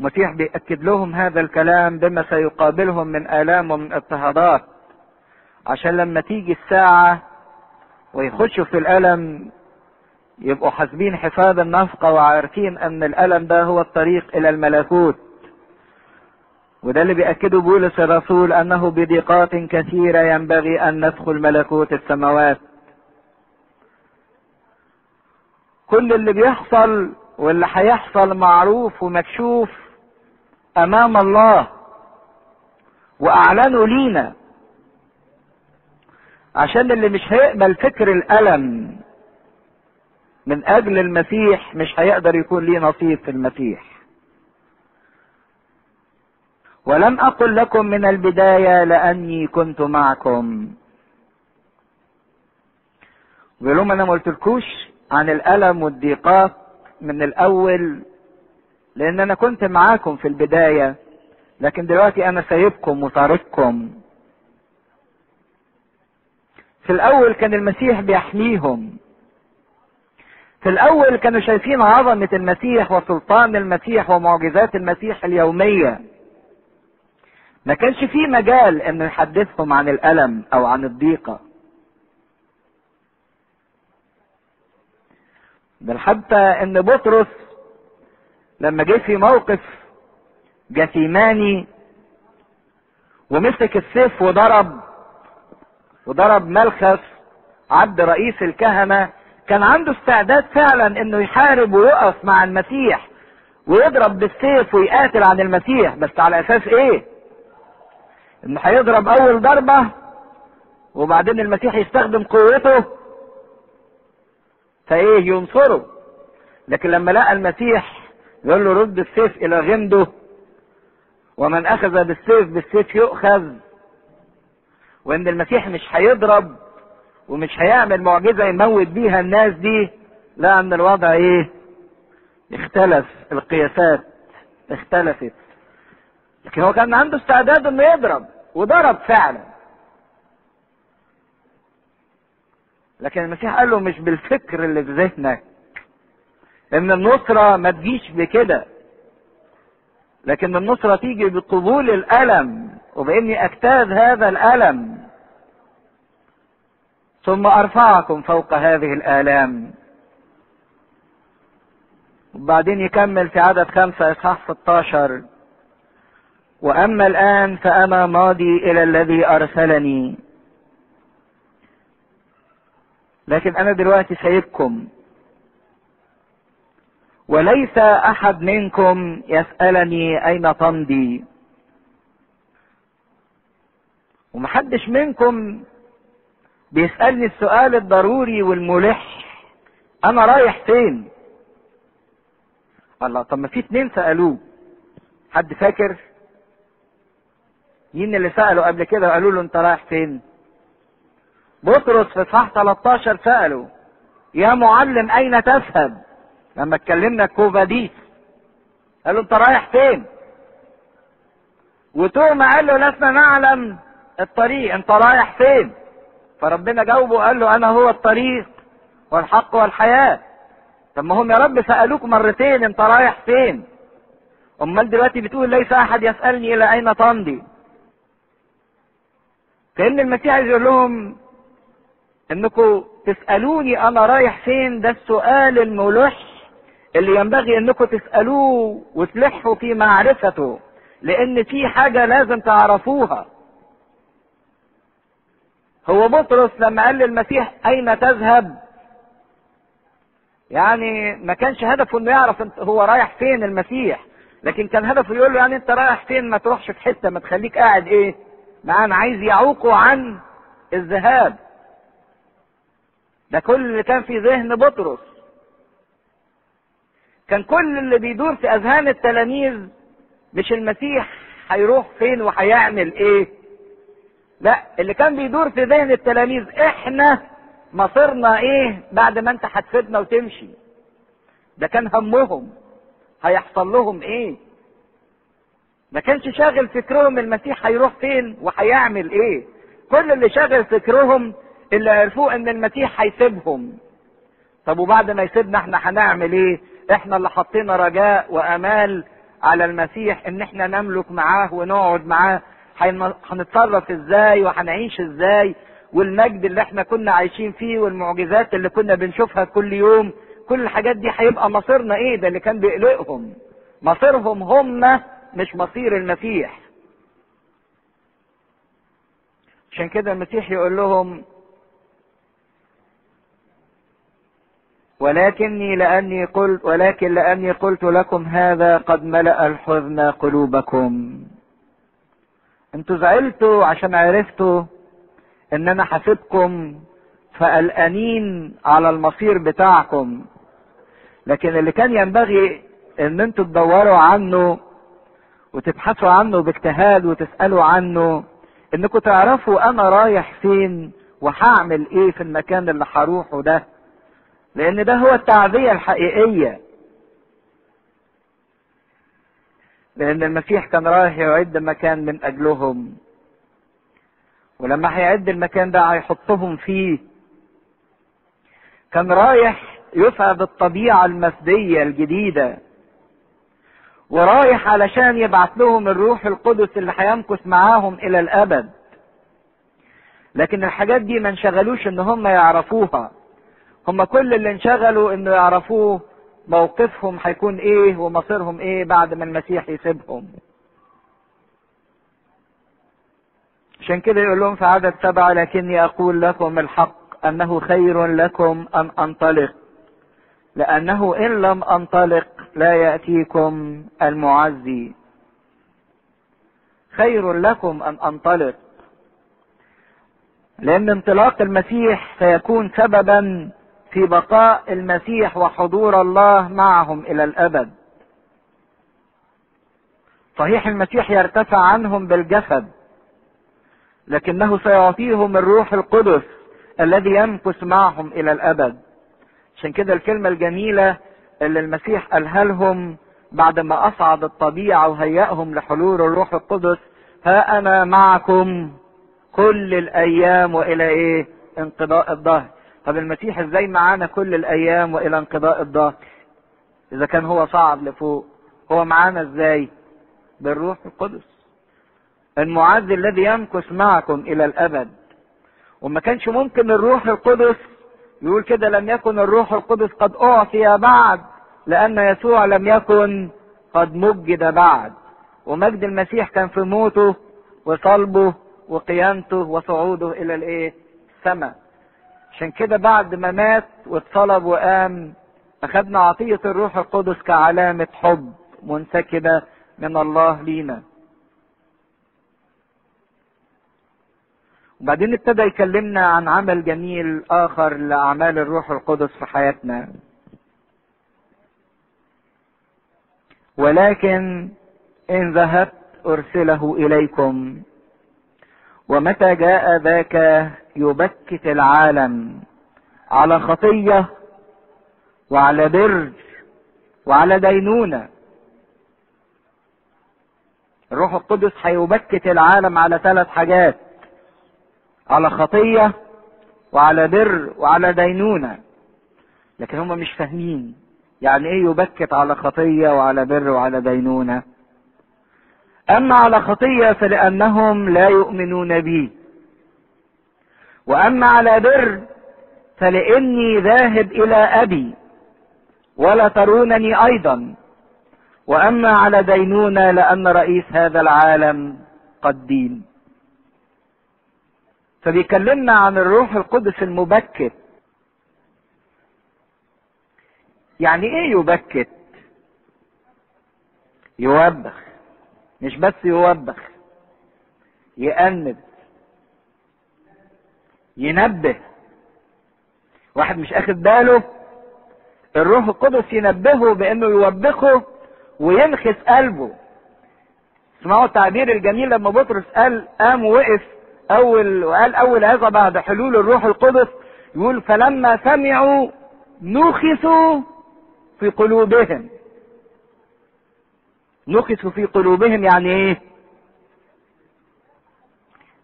المسيح 0.00 0.30
بيأكد 0.32 0.82
لهم 0.84 1.14
هذا 1.14 1.40
الكلام 1.40 1.98
بما 1.98 2.24
سيقابلهم 2.30 3.06
من 3.06 3.30
آلام 3.30 3.70
ومن 3.70 3.92
اضطهادات. 3.92 4.64
عشان 5.66 5.96
لما 5.96 6.20
تيجي 6.20 6.52
الساعة 6.64 7.22
ويخشوا 8.14 8.64
في 8.64 8.78
الألم 8.78 9.50
يبقوا 10.44 10.70
حاسبين 10.70 11.16
حساب 11.16 11.58
النفقة 11.58 12.12
وعارفين 12.12 12.78
أن 12.78 13.02
الألم 13.02 13.46
ده 13.46 13.62
هو 13.62 13.80
الطريق 13.80 14.36
إلى 14.36 14.48
الملكوت. 14.48 15.16
وده 16.82 17.02
اللي 17.02 17.14
بيأكده 17.14 17.60
بولس 17.60 17.98
الرسول 18.00 18.52
أنه 18.52 18.90
بضيقات 18.90 19.54
كثيرة 19.56 20.18
ينبغي 20.20 20.80
أن 20.80 21.06
ندخل 21.06 21.40
ملكوت 21.40 21.92
السماوات. 21.92 22.58
كل 25.86 26.12
اللي 26.12 26.32
بيحصل 26.32 27.12
واللي 27.38 27.66
هيحصل 27.72 28.36
معروف 28.36 29.02
ومكشوف 29.02 29.70
أمام 30.76 31.16
الله 31.16 31.68
وأعلنوا 33.20 33.86
لينا 33.86 34.32
عشان 36.56 36.92
اللي 36.92 37.08
مش 37.08 37.20
هيقبل 37.32 37.74
فكر 37.74 38.12
الألم 38.12 38.96
من 40.46 40.64
أجل 40.66 40.98
المسيح 40.98 41.74
مش 41.74 41.94
هيقدر 42.00 42.34
يكون 42.34 42.64
ليه 42.66 42.78
نصيب 42.78 43.18
في 43.18 43.30
المسيح. 43.30 43.82
ولم 46.86 47.20
أقل 47.20 47.56
لكم 47.56 47.86
من 47.86 48.04
البداية 48.04 48.84
لأني 48.84 49.46
كنت 49.46 49.80
معكم. 49.80 50.68
بيقول 53.60 53.76
لهم 53.76 53.92
أنا 53.92 54.04
ما 54.04 54.12
قلتلكوش 54.12 54.64
عن 55.10 55.30
الألم 55.30 55.82
والضيقات 55.82 56.52
من 57.00 57.22
الأول 57.22 58.02
لأن 58.96 59.20
أنا 59.20 59.34
كنت 59.34 59.64
معاكم 59.64 60.16
في 60.16 60.28
البداية 60.28 60.94
لكن 61.60 61.86
دلوقتي 61.86 62.28
أنا 62.28 62.44
سايبكم 62.48 63.02
وتارككم 63.02 63.90
في 66.84 66.92
الأول 66.92 67.32
كان 67.32 67.54
المسيح 67.54 68.00
بيحميهم. 68.00 68.96
في 70.62 70.68
الأول 70.68 71.16
كانوا 71.16 71.40
شايفين 71.40 71.82
عظمة 71.82 72.28
المسيح 72.32 72.92
وسلطان 72.92 73.56
المسيح 73.56 74.10
ومعجزات 74.10 74.74
المسيح 74.74 75.24
اليومية. 75.24 76.00
ما 77.66 77.74
كانش 77.74 78.04
في 78.04 78.18
مجال 78.26 78.82
ان 78.82 78.98
نحدثهم 79.02 79.72
عن 79.72 79.88
الألم 79.88 80.44
أو 80.54 80.66
عن 80.66 80.84
الضيقة. 80.84 81.40
بل 85.80 85.98
حتى 85.98 86.36
إن 86.36 86.82
بطرس 86.82 87.26
لما 88.60 88.84
جه 88.84 88.98
في 88.98 89.16
موقف 89.16 89.60
جثيماني 90.70 91.66
ومسك 93.30 93.76
السيف 93.76 94.22
وضرب 94.22 94.80
وضرب 96.06 96.46
ملخس 96.46 97.00
عبد 97.70 98.00
رئيس 98.00 98.42
الكهنة 98.42 99.10
كان 99.48 99.62
عنده 99.62 99.92
استعداد 99.92 100.44
فعلا 100.54 100.86
إنه 100.86 101.18
يحارب 101.18 101.72
ويقف 101.72 102.24
مع 102.24 102.44
المسيح 102.44 103.08
ويضرب 103.66 104.18
بالسيف 104.18 104.74
ويقاتل 104.74 105.22
عن 105.22 105.40
المسيح 105.40 105.94
بس 105.94 106.10
على 106.18 106.40
أساس 106.40 106.62
إيه؟ 106.66 107.04
إنه 108.46 108.60
هيضرب 108.60 109.08
أول 109.08 109.40
ضربة 109.42 109.86
وبعدين 110.94 111.40
المسيح 111.40 111.74
يستخدم 111.74 112.22
قوته 112.24 112.84
فإيه؟ 114.86 115.26
ينصره. 115.26 115.86
لكن 116.68 116.90
لما 116.90 117.10
لقى 117.10 117.32
المسيح 117.32 118.08
يقول 118.44 118.64
له 118.64 118.72
رد 118.72 118.98
السيف 118.98 119.36
إلى 119.36 119.60
غمده 119.60 120.06
ومن 121.36 121.66
أخذ 121.66 122.04
بالسيف 122.04 122.48
بالسيف 122.48 122.94
يؤخذ. 122.94 123.42
وإن 125.04 125.28
المسيح 125.28 125.68
مش 125.68 125.80
هيضرب 125.90 126.56
ومش 127.28 127.58
هيعمل 127.58 128.02
معجزة 128.02 128.44
يموت 128.44 128.86
بيها 128.86 129.20
الناس 129.20 129.54
دي 129.54 129.90
لا 130.36 130.60
أن 130.60 130.72
الوضع 130.72 131.12
إيه؟ 131.12 131.50
اختلف 132.52 133.06
القياسات 133.32 134.00
اختلفت. 134.70 135.32
لكن 136.44 136.62
هو 136.62 136.72
كان 136.72 136.94
عنده 136.94 137.16
استعداد 137.16 137.66
إنه 137.66 137.82
يضرب 137.82 138.26
وضرب 138.54 138.96
فعلا. 138.96 139.40
لكن 143.00 143.24
المسيح 143.24 143.56
قال 143.58 143.70
له 143.70 143.80
مش 143.80 143.98
بالفكر 144.00 144.64
اللي 144.64 144.84
في 144.84 144.92
ذهنك 144.92 145.42
إن 146.72 146.92
النصرة 146.92 147.56
ما 147.56 147.70
تجيش 147.70 148.10
بكده. 148.10 148.64
لكن 150.24 150.56
النصرة 150.56 150.96
تيجي 150.96 151.24
بقبول 151.28 151.90
الألم 151.90 152.70
وبإني 152.96 153.44
أجتاز 153.44 153.88
هذا 153.88 154.28
الألم. 154.28 154.98
ثم 157.24 157.46
أرفعكم 157.46 158.22
فوق 158.22 158.54
هذه 158.54 158.92
الآلام. 158.92 159.74
وبعدين 162.34 162.80
يكمل 162.80 163.28
في 163.28 163.40
عدد 163.40 163.70
خمسة 163.70 164.12
إصحاح 164.12 164.44
16 164.50 165.22
وأما 166.62 167.06
الآن 167.06 167.56
فأنا 167.56 168.06
ماضي 168.06 168.56
إلى 168.56 168.82
الذي 168.82 169.26
أرسلني. 169.26 170.18
لكن 173.28 173.56
أنا 173.56 173.72
دلوقتي 173.72 174.14
سايبكم 174.14 174.88
وليس 177.28 177.78
أحد 177.78 178.42
منكم 178.42 179.22
يسألني 179.28 180.26
أين 180.26 180.56
تمضي 180.56 181.24
ومحدش 184.34 184.88
منكم 184.88 185.62
بيسألني 186.72 187.26
السؤال 187.26 187.74
الضروري 187.74 188.42
والملح. 188.42 189.06
أنا 190.04 190.24
رايح 190.26 190.64
فين؟ 190.66 191.08
الله 193.02 193.22
طب 193.22 193.38
ما 193.38 193.48
في 193.48 193.60
اتنين 193.60 193.90
سألوه. 193.94 194.38
حد 195.30 195.54
فاكر؟ 195.54 195.96
مين 197.94 198.14
اللي 198.14 198.30
سالوا 198.36 198.66
قبل 198.66 198.84
كده؟ 198.84 199.08
وقالوا 199.08 199.32
له 199.32 199.40
انت 199.40 199.56
رايح 199.56 199.84
فين؟ 199.84 200.20
بطرس 201.62 202.06
في 202.06 202.24
صح 202.32 202.50
13 202.54 203.18
ساله 203.24 203.68
يا 204.34 204.54
معلم 204.54 205.10
أين 205.10 205.42
تذهب؟ 205.42 206.02
لما 206.56 206.76
اتكلمنا 206.76 207.26
كوفاديس. 207.26 207.90
قال 209.06 209.14
له 209.14 209.20
انت 209.20 209.32
رايح 209.32 209.68
فين؟ 209.72 210.04
وتوما 211.94 212.54
قال 212.54 212.66
له 212.66 212.76
لسنا 212.88 213.10
نعلم 213.10 213.78
الطريق 214.20 214.74
انت 214.74 214.90
رايح 214.90 215.36
فين؟ 215.38 215.72
فربنا 216.42 216.84
جاوبه 216.84 217.24
قال 217.24 217.40
له 217.40 217.56
أنا 217.56 217.68
هو 217.68 217.88
الطريق 217.88 218.46
والحق 219.10 219.54
والحياة. 219.54 220.20
طب 220.96 221.04
ما 221.04 221.14
هم 221.14 221.30
يا 221.30 221.36
رب 221.38 221.62
سألوك 221.66 222.04
مرتين 222.04 222.64
أنت 222.64 222.80
رايح 222.80 223.20
فين؟ 223.26 223.64
أمال 224.62 224.90
دلوقتي 224.90 225.20
بتقول 225.20 225.50
ليس 225.50 225.72
أحد 225.72 226.02
يسألني 226.02 226.54
إلى 226.54 226.72
أين 226.72 226.96
تمضي؟ 226.96 227.42
كأن 229.76 230.00
المسيح 230.00 230.34
عايز 230.34 230.46
يقول 230.48 230.64
لهم 230.64 231.16
انكم 232.32 232.84
تسألوني 233.06 233.88
أنا 233.88 234.06
رايح 234.06 234.44
فين؟ 234.44 234.80
ده 234.80 234.90
السؤال 234.90 235.58
الملح 235.58 236.18
اللي 236.96 237.20
ينبغي 237.20 237.58
انكم 237.58 237.84
تسألوه 237.84 238.82
وتلحوا 238.94 239.54
في 239.54 239.74
معرفته 239.74 240.60
لأن 241.02 241.42
في 241.44 241.68
حاجة 241.68 242.04
لازم 242.04 242.40
تعرفوها. 242.40 243.26
هو 245.90 246.08
بطرس 246.08 246.50
لما 246.58 246.84
قال 246.84 246.94
للمسيح 246.96 247.54
أين 247.66 247.98
تذهب؟ 248.00 248.62
يعني 250.50 251.16
ما 251.16 251.34
كانش 251.34 251.64
هدفه 251.64 251.98
إنه 251.98 252.10
يعرف 252.10 252.42
أنت 252.42 252.58
هو 252.58 252.82
رايح 252.82 253.16
فين 253.18 253.44
المسيح 253.44 254.04
لكن 254.42 254.68
كان 254.68 254.84
هدفه 254.84 255.14
يقول 255.14 255.32
له 255.32 255.38
يعني 255.38 255.56
أنت 255.56 255.70
رايح 255.70 256.04
فين؟ 256.06 256.30
ما 256.30 256.38
تروحش 256.38 256.70
في 256.70 256.80
حتة 256.80 257.10
ما 257.10 257.20
تخليك 257.20 257.58
قاعد 257.58 257.86
إيه؟ 257.86 258.14
معانا 258.64 258.94
عايز 258.94 259.20
يعوقه 259.22 259.74
عن 259.74 260.18
الذهاب. 260.72 261.36
ده 263.30 263.40
كل 263.40 263.54
اللي 263.66 263.82
كان 263.82 264.02
في 264.02 264.18
ذهن 264.18 264.56
بطرس. 264.56 264.98
كان 267.28 267.42
كل 267.42 267.78
اللي 267.78 267.98
بيدور 267.98 268.36
في 268.36 268.50
أذهان 268.50 268.88
التلاميذ 268.88 269.68
مش 270.34 270.52
المسيح 270.52 271.08
هيروح 271.48 271.86
فين 271.98 272.22
وهيعمل 272.22 272.92
إيه؟ 272.92 273.28
لا 274.42 274.62
اللي 274.78 274.94
كان 274.94 275.16
بيدور 275.16 275.50
في 275.50 275.64
ذهن 275.64 275.90
التلاميذ 275.92 276.48
إحنا 276.48 277.22
مصيرنا 277.72 278.38
إيه 278.38 278.82
بعد 278.92 279.18
ما 279.18 279.30
أنت 279.30 279.44
هتفيدنا 279.52 279.98
وتمشي. 279.98 280.48
ده 281.58 281.66
كان 281.66 281.90
همهم. 281.94 282.48
هيحصل 283.22 283.72
لهم 283.72 284.02
إيه؟ 284.02 284.36
ما 285.92 286.00
كانش 286.00 286.28
شاغل 286.36 286.68
فكرهم 286.68 287.18
المسيح 287.18 287.66
هيروح 287.66 287.92
فين 288.00 288.36
وهيعمل 288.42 289.10
إيه. 289.10 289.44
كل 289.90 290.12
اللي 290.12 290.28
شاغل 290.30 290.64
فكرهم 290.64 291.34
اللي 291.72 291.90
عرفوه 291.90 292.34
إن 292.34 292.48
المسيح 292.48 293.00
هيسيبهم. 293.00 293.72
طب 294.66 294.78
وبعد 294.78 295.10
ما 295.10 295.22
يسيبنا 295.22 295.58
إحنا 295.58 295.78
هنعمل 295.88 296.32
إيه؟ 296.32 296.60
إحنا 296.92 297.16
اللي 297.16 297.30
حطينا 297.30 297.76
رجاء 297.76 298.26
وأمال 298.30 299.04
على 299.42 299.64
المسيح 299.64 300.26
إن 300.26 300.42
إحنا 300.42 300.66
نملك 300.66 301.10
معاه 301.12 301.54
ونقعد 301.54 302.06
معاه. 302.06 302.42
هنتصرف 303.30 303.90
إزاي 303.90 304.42
وهنعيش 304.42 305.00
إزاي 305.00 305.54
والمجد 305.92 306.44
اللي 306.44 306.60
إحنا 306.62 306.82
كنا 306.82 307.12
عايشين 307.12 307.52
فيه 307.52 307.78
والمعجزات 307.78 308.54
اللي 308.54 308.68
كنا 308.68 308.94
بنشوفها 308.94 309.44
كل 309.44 309.72
يوم 309.72 310.12
كل 310.48 310.60
الحاجات 310.62 310.96
دي 310.96 311.10
هيبقى 311.16 311.50
مصيرنا 311.50 311.94
إيه؟ 311.94 312.16
ده 312.16 312.28
اللي 312.28 312.40
كان 312.40 312.60
بيقلقهم. 312.60 313.34
مصيرهم 313.82 314.42
هم 314.42 315.00
مش 315.34 315.56
مصير 315.56 315.96
المسيح. 315.96 316.60
عشان 319.72 319.88
كده 319.88 320.12
المسيح 320.12 320.50
يقول 320.50 320.76
لهم 320.76 321.22
ولكني 325.00 325.76
لأني 325.76 326.24
قلت 326.24 326.64
ولكن 326.64 327.14
لأني 327.14 327.50
قلت 327.52 327.84
لكم 327.84 328.24
هذا 328.26 328.78
قد 328.78 329.04
ملأ 329.04 329.46
الحزن 329.46 330.00
قلوبكم. 330.00 331.22
أنتوا 332.74 332.96
زعلتوا 332.96 333.64
عشان 333.64 333.94
عرفتوا 333.94 334.62
ان 335.52 335.68
أنا 335.68 335.84
حاسبكم 335.84 336.74
فقلقانين 337.38 338.54
على 338.64 338.90
المصير 338.90 339.38
بتاعكم. 339.38 340.24
لكن 341.26 341.56
اللي 341.56 341.72
كان 341.72 341.96
ينبغي 341.96 342.62
ان 343.00 343.20
أنتوا 343.20 343.44
تدوروا 343.44 343.96
عنه 343.96 344.58
وتبحثوا 345.52 346.08
عنه 346.10 346.42
باجتهاد 346.42 347.04
وتسألوا 347.04 347.62
عنه 347.64 348.24
انكم 348.74 348.98
تعرفوا 348.98 349.68
أنا 349.70 349.88
رايح 349.88 350.32
فين 350.42 350.92
وهعمل 351.20 351.86
إيه 351.92 352.10
في 352.10 352.20
المكان 352.20 352.68
اللي 352.68 352.84
هروحه 352.92 353.42
ده. 353.42 353.64
لأن 354.54 354.84
ده 354.84 354.94
هو 354.94 355.14
التعزية 355.14 355.72
الحقيقية. 355.72 356.60
لأن 359.96 360.22
المسيح 360.22 360.66
كان 360.66 360.86
رايح 360.86 361.18
يعد 361.18 361.56
مكان 361.56 362.04
من 362.04 362.24
أجلهم. 362.24 362.92
ولما 364.58 364.98
هيعد 364.98 365.28
المكان 365.28 365.70
ده 365.70 365.80
هيحطهم 365.82 366.56
فيه. 366.56 366.98
كان 368.92 369.12
رايح 369.12 369.78
يسعد 369.94 370.42
الطبيعة 370.42 371.04
المسدية 371.04 371.82
الجديدة. 371.82 372.58
ورايح 374.10 374.68
علشان 374.68 375.16
يبعث 375.18 375.50
لهم 375.56 375.88
الروح 375.88 376.26
القدس 376.26 376.68
اللي 376.76 376.92
هيمكث 376.96 377.46
معاهم 377.46 377.94
إلى 377.94 378.20
الأبد. 378.20 378.70
لكن 380.34 380.64
الحاجات 380.64 381.02
دي 381.02 381.20
ما 381.20 381.28
انشغلوش 381.28 381.86
إن 381.86 381.98
هم 381.98 382.26
يعرفوها. 382.26 383.10
هم 383.88 384.04
كل 384.04 384.34
اللي 384.34 384.50
انشغلوا 384.50 385.14
إنه 385.14 385.30
يعرفوه 385.30 386.00
موقفهم 386.48 387.18
هيكون 387.22 387.58
إيه 387.58 387.96
ومصيرهم 387.96 388.60
إيه 388.60 388.84
بعد 388.84 389.14
ما 389.14 389.24
المسيح 389.24 389.68
يسيبهم. 389.68 390.28
عشان 393.80 394.00
كده 394.00 394.20
يقول 394.20 394.40
لهم 394.40 394.56
في 394.56 394.64
عدد 394.64 394.94
سبعة 395.02 395.32
لكني 395.32 395.84
أقول 395.84 396.22
لكم 396.22 396.58
الحق 396.58 397.26
أنه 397.26 397.60
خير 397.60 398.06
لكم 398.06 398.66
أن 398.74 398.90
أنطلق. 398.98 399.52
لأنه 400.56 401.16
إن 401.16 401.42
لم 401.42 401.64
أنطلق 401.64 402.26
لا 402.54 402.74
يأتيكم 402.74 403.84
المعزي. 404.02 404.92
خير 406.96 407.32
لكم 407.32 407.82
أن 407.82 407.98
أنطلق. 408.04 408.54
لأن 410.58 410.90
انطلاق 410.90 411.42
المسيح 411.42 412.16
سيكون 412.18 412.70
سببا 412.76 413.50
في 413.92 414.06
بقاء 414.06 414.72
المسيح 414.72 415.36
وحضور 415.36 416.00
الله 416.00 416.48
معهم 416.48 417.00
إلى 417.00 417.24
الأبد. 417.24 417.70
صحيح 420.38 420.66
المسيح 420.66 421.10
يرتفع 421.10 421.58
عنهم 421.58 422.06
بالجسد 422.06 422.68
لكنه 424.08 424.58
سيعطيهم 424.58 425.36
الروح 425.36 425.72
القدس 425.72 426.22
الذي 426.80 427.10
يمكث 427.10 427.62
معهم 427.62 428.06
إلى 428.12 428.32
الأبد. 428.32 428.78
عشان 429.56 429.72
كده 429.72 429.92
الكلمة 429.92 430.28
الجميلة 430.28 430.96
اللي 431.42 431.60
المسيح 431.60 432.06
قالها 432.06 432.44
لهم 432.44 432.96
بعد 433.32 433.60
ما 433.60 433.88
أصعد 433.88 434.24
الطبيعة 434.24 434.88
وهيأهم 434.88 435.54
لحلول 435.54 436.00
الروح 436.00 436.34
القدس 436.34 436.78
ها 437.24 437.58
أنا 437.58 437.84
معكم 437.84 438.72
كل 439.32 439.74
الأيام 439.74 440.54
وإلى 440.54 440.88
إيه؟ 440.88 441.26
انقضاء 441.58 442.12
الظهر. 442.12 442.46
طب 442.84 442.96
المسيح 442.96 443.38
إزاي 443.38 443.66
معانا 443.66 444.06
كل 444.06 444.34
الأيام 444.34 444.94
وإلى 444.94 445.18
انقضاء 445.18 445.60
الظهر 445.62 445.94
إذا 446.92 447.06
كان 447.06 447.24
هو 447.24 447.46
صعد 447.46 447.82
لفوق 447.82 448.26
هو 448.72 448.84
معانا 448.84 449.22
إزاي؟ 449.22 449.68
بالروح 450.40 450.78
القدس. 450.86 451.22
المعز 452.38 452.90
الذي 452.90 453.24
يمكث 453.24 453.72
معكم 453.72 454.20
إلى 454.20 454.44
الأبد. 454.44 454.88
وما 455.82 456.00
كانش 456.00 456.28
ممكن 456.28 456.70
الروح 456.70 457.06
القدس 457.06 457.56
يقول 458.22 458.42
كده 458.42 458.68
لم 458.68 458.88
يكن 458.88 459.18
الروح 459.18 459.52
القدس 459.52 459.90
قد 459.92 460.16
أعطي 460.16 460.78
بعد 460.78 461.20
لأن 461.66 461.98
يسوع 461.98 462.44
لم 462.44 462.68
يكن 462.68 463.30
قد 463.74 463.94
مجد 463.94 464.54
بعد. 464.54 464.92
ومجد 465.46 465.84
المسيح 465.84 466.28
كان 466.28 466.48
في 466.48 466.60
موته 466.60 467.14
وصلبه 467.66 468.34
وقيامته 468.68 469.36
وصعوده 469.36 470.12
إلى 470.12 470.34
الإيه؟ 470.34 470.74
السماء. 471.18 471.61
عشان 472.32 472.50
كده 472.50 472.76
بعد 472.76 473.14
ما 473.14 473.30
مات 473.30 473.68
واتصلب 473.86 474.44
وقام 474.44 475.14
أخذنا 475.64 475.98
عطية 475.98 476.40
الروح 476.44 476.76
القدس 476.76 477.22
كعلامة 477.22 477.88
حب 477.92 478.32
منسكبة 478.62 479.42
من 479.78 479.96
الله 479.96 480.42
لينا. 480.42 480.82
وبعدين 484.80 485.12
ابتدى 485.12 485.42
يكلمنا 485.42 486.06
عن 486.06 486.28
عمل 486.28 486.64
جميل 486.64 487.24
آخر 487.30 487.76
لأعمال 487.76 488.38
الروح 488.38 488.70
القدس 488.70 489.10
في 489.18 489.26
حياتنا. 489.26 489.88
ولكن 493.56 494.48
إن 495.10 495.32
ذهبت 495.32 495.72
أرسله 496.06 496.74
إليكم. 496.76 497.62
ومتى 498.92 499.34
جاء 499.34 499.76
ذاك 499.76 500.14
يبكت 500.76 501.46
العالم 501.46 502.40
على 503.10 503.40
خطية 503.40 504.04
وعلى 505.30 505.68
بر 505.68 506.10
وعلى 507.06 507.38
دينونة. 507.38 508.08
الروح 510.92 511.14
القدس 511.14 511.52
هيبكت 511.62 512.26
العالم 512.26 512.78
على 512.78 512.98
ثلاث 513.02 513.28
حاجات 513.28 513.76
على 515.10 515.30
خطية 515.30 515.92
وعلى 516.72 517.08
بر 517.08 517.52
وعلى 517.58 517.92
دينونة. 517.92 518.58
لكن 519.58 519.78
هم 519.78 519.88
مش 519.88 520.12
فاهمين 520.12 520.74
يعني 521.22 521.48
إيه 521.48 521.64
يبكت 521.64 522.12
على 522.12 522.34
خطية 522.34 522.88
وعلى 522.98 523.24
بر 523.24 523.48
وعلى 523.50 523.80
دينونة؟ 523.80 524.42
أما 525.90 526.14
على 526.14 526.40
خطية 526.40 526.92
فلأنهم 526.92 527.88
لا 527.88 528.08
يؤمنون 528.08 528.80
بي. 528.80 529.10
وأما 530.86 531.26
على 531.26 531.60
بر 531.60 532.00
فلإني 532.78 533.60
ذاهب 533.60 534.12
إلى 534.12 534.36
أبي 534.36 534.94
ولا 535.96 536.28
ترونني 536.28 537.04
أيضا. 537.04 537.54
وأما 538.46 538.90
على 538.90 539.22
دينونه 539.22 539.90
لأن 539.90 540.26
رئيس 540.28 540.64
هذا 540.70 541.00
العالم 541.00 541.78
قد 542.22 542.46
دين 542.46 542.84
فبيكلمنا 545.02 545.72
عن 545.72 545.98
الروح 545.98 546.34
القدس 546.34 546.82
المبكت 546.82 547.52
يعني 550.80 551.06
إيه 551.06 551.30
يبكت 551.30 551.88
يوبخ. 554.18 554.91
مش 555.62 555.76
بس 555.76 555.94
يوبخ 556.04 556.56
يأنب 557.96 558.56
ينبه. 560.96 561.56
واحد 563.14 563.38
مش 563.38 563.52
اخد 563.52 563.82
باله 563.82 564.22
الروح 565.36 565.64
القدس 565.68 566.12
ينبهه 566.12 566.74
بأنه 566.74 567.06
يوبخه 567.06 567.82
وينخس 568.40 568.94
قلبه. 569.08 569.50
اسمعوا 570.80 571.04
التعبير 571.04 571.52
الجميل 571.52 571.90
لما 571.90 572.10
بطرس 572.10 572.44
قال 572.56 572.88
قام 573.00 573.24
وقف 573.24 573.62
أول 574.10 574.64
وقال 574.64 574.94
أول 574.94 575.24
هذا 575.24 575.48
بعد 575.48 575.78
حلول 575.78 576.16
الروح 576.16 576.44
القدس 576.44 576.88
يقول 577.34 577.62
فلما 577.62 578.18
سمعوا 578.24 578.88
نخسوا 579.42 580.40
في 581.20 581.28
قلوبهم. 581.28 582.08
نخسوا 584.28 584.70
في 584.70 584.84
قلوبهم 584.84 585.44
يعني 585.44 585.70
إيه؟ 585.70 586.00